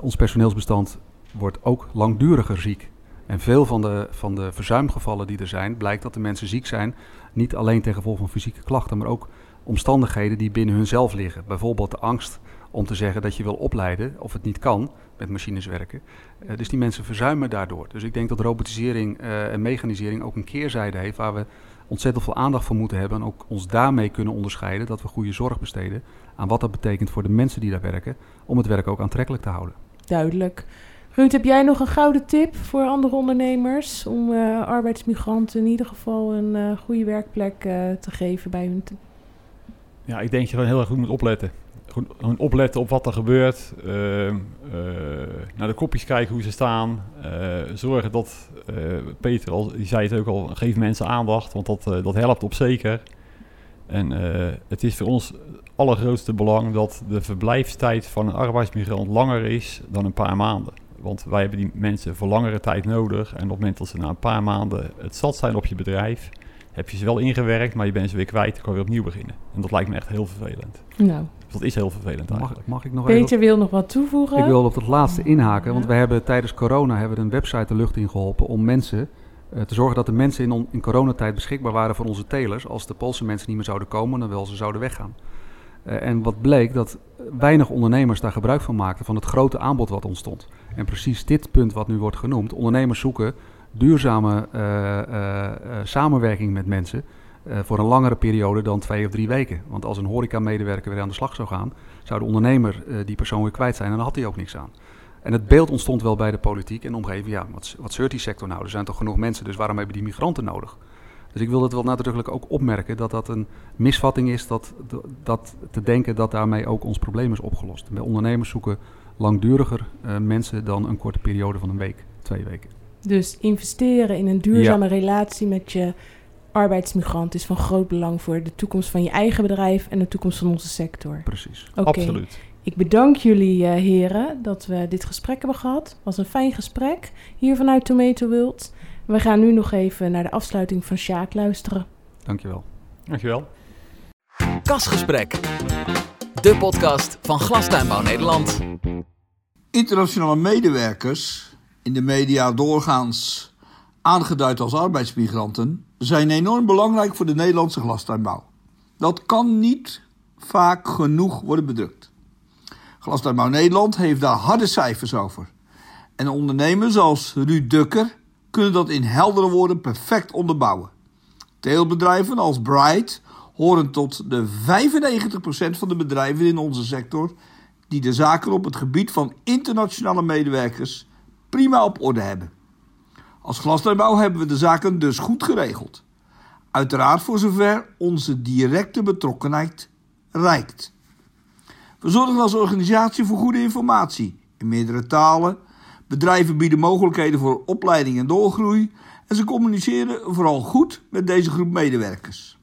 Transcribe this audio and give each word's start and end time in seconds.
ons 0.00 0.16
personeelsbestand 0.16 0.98
wordt 1.32 1.58
ook 1.62 1.88
langduriger 1.92 2.60
ziek. 2.60 2.90
En 3.26 3.40
veel 3.40 3.66
van 3.66 3.80
de, 3.80 4.08
van 4.10 4.34
de 4.34 4.52
verzuimgevallen 4.52 5.26
die 5.26 5.38
er 5.38 5.46
zijn, 5.46 5.76
blijkt 5.76 6.02
dat 6.02 6.14
de 6.14 6.20
mensen 6.20 6.48
ziek 6.48 6.66
zijn, 6.66 6.94
niet 7.32 7.56
alleen 7.56 7.82
ten 7.82 7.94
gevolge 7.94 8.18
van 8.18 8.28
fysieke 8.28 8.62
klachten, 8.62 8.98
maar 8.98 9.06
ook 9.06 9.28
omstandigheden 9.68 10.38
die 10.38 10.50
binnen 10.50 10.74
hunzelf 10.74 11.12
liggen. 11.12 11.44
Bijvoorbeeld 11.46 11.90
de 11.90 11.98
angst 11.98 12.40
om 12.70 12.86
te 12.86 12.94
zeggen 12.94 13.22
dat 13.22 13.36
je 13.36 13.42
wil 13.42 13.54
opleiden 13.54 14.16
of 14.18 14.32
het 14.32 14.42
niet 14.42 14.58
kan 14.58 14.90
met 15.18 15.28
machines 15.28 15.66
werken. 15.66 16.00
Uh, 16.42 16.56
dus 16.56 16.68
die 16.68 16.78
mensen 16.78 17.04
verzuimen 17.04 17.50
daardoor. 17.50 17.86
Dus 17.88 18.02
ik 18.02 18.14
denk 18.14 18.28
dat 18.28 18.40
robotisering 18.40 19.20
uh, 19.20 19.52
en 19.52 19.62
mechanisering 19.62 20.22
ook 20.22 20.36
een 20.36 20.44
keerzijde 20.44 20.98
heeft 20.98 21.16
waar 21.16 21.34
we 21.34 21.46
ontzettend 21.86 22.24
veel 22.24 22.34
aandacht 22.34 22.64
voor 22.64 22.76
moeten 22.76 22.98
hebben 22.98 23.18
en 23.18 23.26
ook 23.26 23.44
ons 23.48 23.66
daarmee 23.66 24.08
kunnen 24.08 24.34
onderscheiden 24.34 24.86
dat 24.86 25.02
we 25.02 25.08
goede 25.08 25.32
zorg 25.32 25.60
besteden 25.60 26.02
aan 26.36 26.48
wat 26.48 26.60
dat 26.60 26.70
betekent 26.70 27.10
voor 27.10 27.22
de 27.22 27.28
mensen 27.28 27.60
die 27.60 27.70
daar 27.70 27.80
werken, 27.80 28.16
om 28.44 28.56
het 28.56 28.66
werk 28.66 28.86
ook 28.86 29.00
aantrekkelijk 29.00 29.42
te 29.42 29.48
houden. 29.48 29.74
Duidelijk. 30.04 30.64
Ruud, 31.10 31.32
heb 31.32 31.44
jij 31.44 31.62
nog 31.62 31.80
een 31.80 31.86
gouden 31.86 32.26
tip 32.26 32.56
voor 32.56 32.82
andere 32.82 33.16
ondernemers 33.16 34.06
om 34.06 34.30
uh, 34.32 34.66
arbeidsmigranten 34.66 35.60
in 35.60 35.66
ieder 35.66 35.86
geval 35.86 36.34
een 36.34 36.78
goede 36.78 37.04
werkplek 37.04 37.60
te 38.00 38.10
geven 38.10 38.50
bij 38.50 38.66
hun? 38.66 38.82
Ja, 40.08 40.20
ik 40.20 40.30
denk 40.30 40.42
dat 40.42 40.50
je 40.50 40.56
gewoon 40.56 40.66
heel 40.66 40.78
erg 40.78 40.88
goed 40.88 40.96
moet 40.96 41.08
opletten. 41.08 41.50
Gewoon 42.18 42.38
opletten 42.38 42.80
op 42.80 42.88
wat 42.88 43.06
er 43.06 43.12
gebeurt. 43.12 43.74
Uh, 43.84 44.26
uh, 44.26 44.32
naar 45.56 45.68
de 45.68 45.74
kopjes 45.74 46.04
kijken 46.04 46.34
hoe 46.34 46.42
ze 46.42 46.50
staan. 46.50 47.04
Uh, 47.24 47.30
zorgen 47.74 48.12
dat, 48.12 48.50
Peter 49.20 49.52
al, 49.52 49.72
die 49.72 49.86
zei 49.86 50.08
het 50.08 50.18
ook 50.18 50.26
al, 50.26 50.50
geef 50.54 50.76
mensen 50.76 51.06
aandacht, 51.06 51.52
want 51.52 51.66
dat, 51.66 51.82
dat 52.02 52.14
helpt 52.14 52.42
op 52.42 52.54
zeker. 52.54 53.02
En 53.86 54.10
het 54.68 54.82
is 54.82 54.96
voor 54.96 55.06
ons 55.06 55.32
allergrootste 55.76 56.32
belang 56.32 56.74
dat 56.74 57.02
de 57.08 57.20
verblijfstijd 57.20 58.06
van 58.06 58.28
een 58.28 58.34
arbeidsmigrant 58.34 59.08
langer 59.08 59.44
is 59.44 59.80
dan 59.88 60.04
een 60.04 60.12
paar 60.12 60.36
maanden. 60.36 60.72
Want 60.98 61.24
wij 61.24 61.40
hebben 61.40 61.58
die 61.58 61.70
mensen 61.74 62.16
voor 62.16 62.28
langere 62.28 62.60
tijd 62.60 62.84
nodig. 62.84 63.28
En 63.28 63.42
op 63.42 63.50
het 63.50 63.58
moment 63.58 63.78
dat 63.78 63.88
ze 63.88 63.96
na 63.96 64.08
een 64.08 64.16
paar 64.16 64.42
maanden 64.42 64.90
het 64.96 65.16
zat 65.16 65.36
zijn 65.36 65.54
op 65.54 65.66
je 65.66 65.74
bedrijf, 65.74 66.30
heb 66.78 66.88
je 66.90 66.96
ze 66.96 67.04
wel 67.04 67.18
ingewerkt, 67.18 67.74
maar 67.74 67.86
je 67.86 67.92
bent 67.92 68.10
ze 68.10 68.16
weer 68.16 68.24
kwijt, 68.24 68.54
dan 68.54 68.62
kan 68.62 68.72
je 68.72 68.78
weer 68.78 68.88
opnieuw 68.88 69.02
beginnen. 69.02 69.34
En 69.54 69.60
dat 69.60 69.70
lijkt 69.70 69.90
me 69.90 69.96
echt 69.96 70.08
heel 70.08 70.26
vervelend. 70.26 70.82
Nou. 70.96 71.24
Dus 71.44 71.52
dat 71.52 71.62
is 71.62 71.74
heel 71.74 71.90
vervelend 71.90 72.30
eigenlijk. 72.30 72.66
Mag, 72.66 72.76
mag 72.76 72.84
ik 72.84 72.92
nog 72.92 73.04
Peter 73.04 73.24
even... 73.24 73.38
wil 73.38 73.56
nog 73.56 73.70
wat 73.70 73.88
toevoegen. 73.88 74.38
Ik 74.38 74.44
wil 74.44 74.64
op 74.64 74.74
het 74.74 74.86
laatste 74.86 75.22
inhaken, 75.22 75.72
want 75.72 75.86
we 75.86 75.92
hebben 75.92 76.24
tijdens 76.24 76.54
corona 76.54 76.96
hebben 76.96 77.16
we 77.16 77.22
een 77.22 77.30
website 77.30 77.64
de 77.66 77.74
lucht 77.74 77.96
in 77.96 78.08
geholpen 78.08 78.46
om 78.46 78.64
mensen 78.64 79.08
uh, 79.54 79.62
te 79.62 79.74
zorgen 79.74 79.94
dat 79.94 80.06
de 80.06 80.12
mensen 80.12 80.44
in, 80.44 80.50
on, 80.50 80.66
in 80.70 80.80
coronatijd 80.80 81.34
beschikbaar 81.34 81.72
waren 81.72 81.94
voor 81.94 82.06
onze 82.06 82.26
telers. 82.26 82.68
Als 82.68 82.86
de 82.86 82.94
Poolse 82.94 83.24
mensen 83.24 83.46
niet 83.46 83.56
meer 83.56 83.64
zouden 83.64 83.88
komen, 83.88 84.20
dan 84.20 84.28
wel 84.28 84.46
ze 84.46 84.56
zouden 84.56 84.80
weggaan. 84.80 85.14
Uh, 85.86 86.02
en 86.02 86.22
wat 86.22 86.40
bleek 86.40 86.74
dat 86.74 86.98
weinig 87.38 87.70
ondernemers 87.70 88.20
daar 88.20 88.32
gebruik 88.32 88.60
van 88.60 88.76
maakten 88.76 89.04
van 89.04 89.14
het 89.14 89.24
grote 89.24 89.58
aanbod 89.58 89.88
wat 89.88 90.04
ontstond. 90.04 90.48
En 90.76 90.84
precies 90.84 91.24
dit 91.24 91.50
punt 91.50 91.72
wat 91.72 91.88
nu 91.88 91.98
wordt 91.98 92.16
genoemd, 92.16 92.52
ondernemers 92.52 93.00
zoeken 93.00 93.34
duurzame 93.70 94.48
uh, 94.54 94.60
samenwerking 95.84 96.52
met 96.52 96.66
mensen 96.66 97.04
uh, 97.48 97.58
voor 97.62 97.78
een 97.78 97.84
langere 97.84 98.16
periode 98.16 98.62
dan 98.62 98.78
twee 98.78 99.06
of 99.06 99.12
drie 99.12 99.28
weken. 99.28 99.62
Want 99.66 99.84
als 99.84 99.98
een 99.98 100.04
horecamedewerker 100.04 100.90
weer 100.92 101.00
aan 101.00 101.08
de 101.08 101.14
slag 101.14 101.34
zou 101.34 101.48
gaan, 101.48 101.72
zou 102.02 102.20
de 102.20 102.26
ondernemer 102.26 102.84
uh, 102.86 102.96
die 103.04 103.16
persoon 103.16 103.42
weer 103.42 103.50
kwijt 103.50 103.76
zijn 103.76 103.90
en 103.90 103.96
dan 103.96 104.04
had 104.04 104.16
hij 104.16 104.26
ook 104.26 104.36
niks 104.36 104.56
aan. 104.56 104.70
En 105.22 105.32
het 105.32 105.46
beeld 105.46 105.70
ontstond 105.70 106.02
wel 106.02 106.16
bij 106.16 106.30
de 106.30 106.38
politiek 106.38 106.84
en 106.84 106.90
de 106.90 106.96
omgeving. 106.96 107.28
Ja, 107.28 107.46
wat, 107.50 107.76
wat 107.78 107.92
zeurt 107.92 108.10
die 108.10 108.20
sector 108.20 108.48
nou? 108.48 108.62
Er 108.62 108.70
zijn 108.70 108.84
toch 108.84 108.96
genoeg 108.96 109.16
mensen, 109.16 109.44
dus 109.44 109.56
waarom 109.56 109.76
hebben 109.76 109.94
die 109.94 110.04
migranten 110.04 110.44
nodig? 110.44 110.76
Dus 111.32 111.42
ik 111.42 111.48
wil 111.48 111.60
dat 111.60 111.72
wel 111.72 111.82
nadrukkelijk 111.82 112.30
ook 112.30 112.50
opmerken 112.50 112.96
dat 112.96 113.10
dat 113.10 113.28
een 113.28 113.46
misvatting 113.76 114.28
is, 114.28 114.46
dat, 114.46 114.74
dat 115.22 115.56
te 115.70 115.82
denken 115.82 116.14
dat 116.14 116.30
daarmee 116.30 116.66
ook 116.66 116.84
ons 116.84 116.98
probleem 116.98 117.32
is 117.32 117.40
opgelost. 117.40 117.90
Bij 117.90 118.02
ondernemers 118.02 118.48
zoeken 118.48 118.78
langduriger 119.16 119.86
mensen 120.20 120.64
dan 120.64 120.88
een 120.88 120.96
korte 120.96 121.18
periode 121.18 121.58
van 121.58 121.68
een 121.68 121.78
week, 121.78 122.04
twee 122.22 122.44
weken. 122.44 122.77
Dus 123.02 123.38
investeren 123.40 124.16
in 124.16 124.26
een 124.26 124.40
duurzame 124.40 124.84
ja. 124.84 124.90
relatie 124.90 125.46
met 125.46 125.72
je 125.72 125.94
arbeidsmigrant 126.52 127.34
is 127.34 127.44
van 127.44 127.56
groot 127.56 127.88
belang 127.88 128.22
voor 128.22 128.42
de 128.42 128.54
toekomst 128.54 128.90
van 128.90 129.02
je 129.02 129.10
eigen 129.10 129.42
bedrijf 129.42 129.86
en 129.90 129.98
de 129.98 130.08
toekomst 130.08 130.38
van 130.38 130.48
onze 130.48 130.68
sector. 130.68 131.20
Precies. 131.24 131.66
Okay. 131.70 131.84
Absoluut. 131.84 132.38
Ik 132.62 132.76
bedank 132.76 133.16
jullie 133.16 133.62
uh, 133.62 133.72
heren 133.72 134.42
dat 134.42 134.66
we 134.66 134.86
dit 134.88 135.04
gesprek 135.04 135.38
hebben 135.38 135.58
gehad. 135.58 135.88
Het 135.88 135.98
was 136.02 136.18
een 136.18 136.24
fijn 136.24 136.52
gesprek 136.52 137.12
hier 137.36 137.56
vanuit 137.56 137.84
Tomato 137.84 138.28
World. 138.28 138.74
We 139.06 139.20
gaan 139.20 139.40
nu 139.40 139.52
nog 139.52 139.72
even 139.72 140.10
naar 140.10 140.22
de 140.22 140.30
afsluiting 140.30 140.84
van 140.84 140.96
Sjaak 140.96 141.34
luisteren. 141.34 141.86
Dankjewel. 142.22 142.64
Dankjewel. 143.04 143.48
Kasgesprek. 144.62 145.40
De 146.42 146.56
podcast 146.58 147.18
van 147.22 147.40
Glastuinbouw 147.40 148.02
Nederland. 148.02 148.60
Internationale 149.70 150.36
medewerkers, 150.36 151.47
in 151.88 151.94
de 151.94 152.02
media 152.02 152.52
doorgaans 152.52 153.50
aangeduid 154.02 154.60
als 154.60 154.74
arbeidsmigranten, 154.74 155.84
zijn 155.98 156.30
enorm 156.30 156.66
belangrijk 156.66 157.14
voor 157.14 157.26
de 157.26 157.34
Nederlandse 157.34 157.80
glastuinbouw. 157.80 158.44
Dat 158.96 159.26
kan 159.26 159.58
niet 159.58 160.00
vaak 160.38 160.88
genoeg 160.88 161.40
worden 161.40 161.66
bedrukt. 161.66 162.10
Glastuinbouw 162.98 163.48
Nederland 163.48 163.96
heeft 163.96 164.20
daar 164.20 164.36
harde 164.36 164.66
cijfers 164.66 165.14
over. 165.14 165.50
En 166.16 166.28
ondernemers 166.28 166.96
als 166.96 167.34
Ruud 167.34 167.70
Dukker 167.70 168.16
kunnen 168.50 168.72
dat 168.72 168.88
in 168.88 169.02
heldere 169.02 169.48
woorden 169.48 169.80
perfect 169.80 170.32
onderbouwen. 170.32 170.90
Teelbedrijven 171.60 172.38
als 172.38 172.62
Bright 172.62 173.22
horen 173.54 173.90
tot 173.90 174.30
de 174.30 174.46
95% 174.46 174.50
van 175.78 175.88
de 175.88 175.96
bedrijven 175.96 176.46
in 176.46 176.58
onze 176.58 176.84
sector 176.84 177.32
die 177.88 178.00
de 178.00 178.12
zaken 178.12 178.52
op 178.52 178.64
het 178.64 178.76
gebied 178.76 179.10
van 179.10 179.32
internationale 179.44 180.22
medewerkers 180.22 181.07
prima 181.48 181.84
op 181.84 182.00
orde 182.00 182.20
hebben. 182.20 182.52
Als 183.42 183.58
glastuinbouw 183.58 184.16
hebben 184.16 184.40
we 184.40 184.46
de 184.46 184.56
zaken 184.56 184.98
dus 184.98 185.18
goed 185.18 185.42
geregeld. 185.42 186.04
Uiteraard 186.70 187.22
voor 187.22 187.38
zover 187.38 187.86
onze 187.98 188.42
directe 188.42 189.02
betrokkenheid 189.02 189.90
reikt. 190.30 190.92
We 192.00 192.10
zorgen 192.10 192.40
als 192.40 192.54
organisatie 192.54 193.24
voor 193.24 193.38
goede 193.38 193.62
informatie 193.62 194.40
in 194.56 194.68
meerdere 194.68 195.06
talen. 195.06 195.58
Bedrijven 196.06 196.56
bieden 196.56 196.78
mogelijkheden 196.78 197.40
voor 197.40 197.62
opleiding 197.66 198.18
en 198.18 198.26
doorgroei. 198.26 198.92
En 199.26 199.36
ze 199.36 199.44
communiceren 199.44 200.34
vooral 200.34 200.60
goed 200.60 201.02
met 201.10 201.26
deze 201.26 201.50
groep 201.50 201.70
medewerkers. 201.70 202.58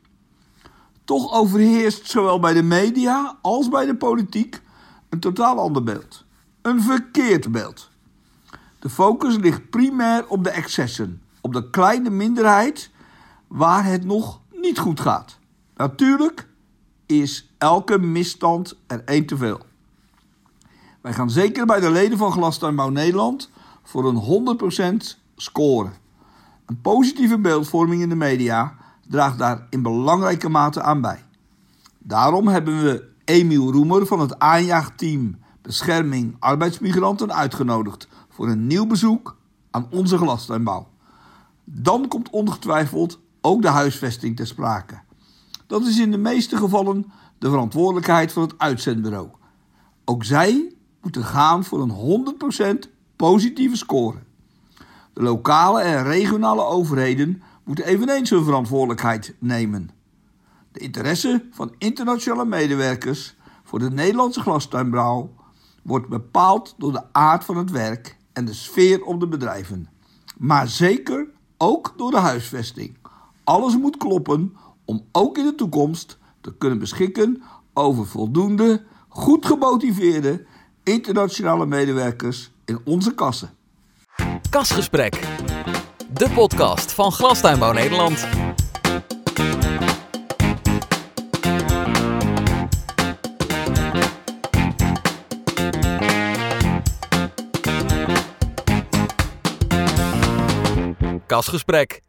Toch 1.03 1.33
overheerst 1.33 2.09
zowel 2.09 2.39
bij 2.39 2.53
de 2.53 2.63
media 2.63 3.37
als 3.41 3.69
bij 3.69 3.85
de 3.85 3.95
politiek 3.95 4.61
een 5.09 5.19
totaal 5.19 5.59
ander 5.59 5.83
beeld. 5.83 6.25
Een 6.61 6.81
verkeerd 6.81 7.51
beeld. 7.51 7.89
De 8.85 8.91
focus 8.91 9.37
ligt 9.37 9.69
primair 9.69 10.27
op 10.27 10.43
de 10.43 10.49
excessen, 10.49 11.21
op 11.41 11.53
de 11.53 11.69
kleine 11.69 12.09
minderheid 12.09 12.91
waar 13.47 13.85
het 13.85 14.03
nog 14.05 14.41
niet 14.51 14.79
goed 14.79 14.99
gaat. 14.99 15.39
Natuurlijk 15.75 16.47
is 17.05 17.53
elke 17.57 17.97
misstand 17.99 18.77
er 18.87 19.01
één 19.05 19.25
te 19.25 19.37
veel. 19.37 19.65
Wij 21.01 21.13
gaan 21.13 21.29
zeker 21.29 21.65
bij 21.65 21.79
de 21.79 21.91
leden 21.91 22.17
van 22.17 22.31
Glastuinbouw 22.31 22.89
Nederland 22.89 23.49
voor 23.83 24.07
een 24.07 24.57
100% 25.15 25.19
scoren. 25.35 25.93
Een 26.65 26.81
positieve 26.81 27.39
beeldvorming 27.39 28.01
in 28.01 28.09
de 28.09 28.15
media 28.15 28.75
draagt 29.07 29.37
daar 29.37 29.67
in 29.69 29.81
belangrijke 29.81 30.49
mate 30.49 30.81
aan 30.81 31.01
bij. 31.01 31.23
Daarom 31.97 32.47
hebben 32.47 32.83
we 32.83 33.07
Emiel 33.23 33.71
Roemer 33.71 34.05
van 34.05 34.19
het 34.19 34.39
aanjaagteam 34.39 35.37
Bescherming 35.61 36.35
Arbeidsmigranten 36.39 37.33
uitgenodigd 37.33 38.07
voor 38.35 38.47
een 38.47 38.67
nieuw 38.67 38.85
bezoek 38.85 39.37
aan 39.71 39.87
onze 39.91 40.17
glastuinbouw. 40.17 40.87
Dan 41.63 42.07
komt 42.07 42.29
ongetwijfeld 42.29 43.19
ook 43.41 43.61
de 43.61 43.67
huisvesting 43.67 44.35
ter 44.35 44.47
sprake. 44.47 44.99
Dat 45.67 45.81
is 45.81 45.99
in 45.99 46.11
de 46.11 46.17
meeste 46.17 46.57
gevallen 46.57 47.11
de 47.37 47.49
verantwoordelijkheid 47.49 48.31
van 48.31 48.41
het 48.43 48.53
uitzendbureau. 48.57 49.29
Ook 50.05 50.23
zij 50.23 50.73
moeten 51.01 51.23
gaan 51.23 51.63
voor 51.63 51.81
een 51.81 52.85
100% 52.87 52.91
positieve 53.15 53.75
score. 53.75 54.17
De 55.13 55.21
lokale 55.21 55.81
en 55.81 56.03
regionale 56.03 56.63
overheden 56.63 57.41
moeten 57.63 57.85
eveneens 57.85 58.29
hun 58.29 58.43
verantwoordelijkheid 58.43 59.35
nemen. 59.39 59.89
De 60.71 60.79
interesse 60.79 61.45
van 61.51 61.75
internationale 61.77 62.45
medewerkers 62.45 63.35
voor 63.63 63.79
de 63.79 63.91
Nederlandse 63.91 64.41
glastuinbouw 64.41 65.33
wordt 65.83 66.07
bepaald 66.07 66.75
door 66.77 66.91
de 66.91 67.03
aard 67.11 67.43
van 67.43 67.57
het 67.57 67.71
werk 67.71 68.17
en 68.35 68.45
de 68.45 68.53
sfeer 68.53 69.03
op 69.03 69.19
de 69.19 69.27
bedrijven. 69.27 69.89
Maar 70.37 70.67
zeker 70.67 71.27
ook 71.57 71.93
door 71.97 72.11
de 72.11 72.17
huisvesting. 72.17 72.97
Alles 73.43 73.77
moet 73.77 73.97
kloppen 73.97 74.53
om 74.85 75.05
ook 75.11 75.37
in 75.37 75.45
de 75.45 75.55
toekomst 75.55 76.17
te 76.41 76.55
kunnen 76.57 76.79
beschikken 76.79 77.41
over 77.73 78.07
voldoende, 78.07 78.83
goed 79.07 79.45
gemotiveerde 79.45 80.45
internationale 80.83 81.65
medewerkers 81.65 82.51
in 82.65 82.79
onze 82.83 83.13
kassen. 83.13 83.49
Kasgesprek. 84.49 85.19
De 86.13 86.29
podcast 86.29 86.91
van 86.91 87.11
Glastuinbouw 87.11 87.71
Nederland. 87.71 88.27
Kasgesprek. 101.27 102.01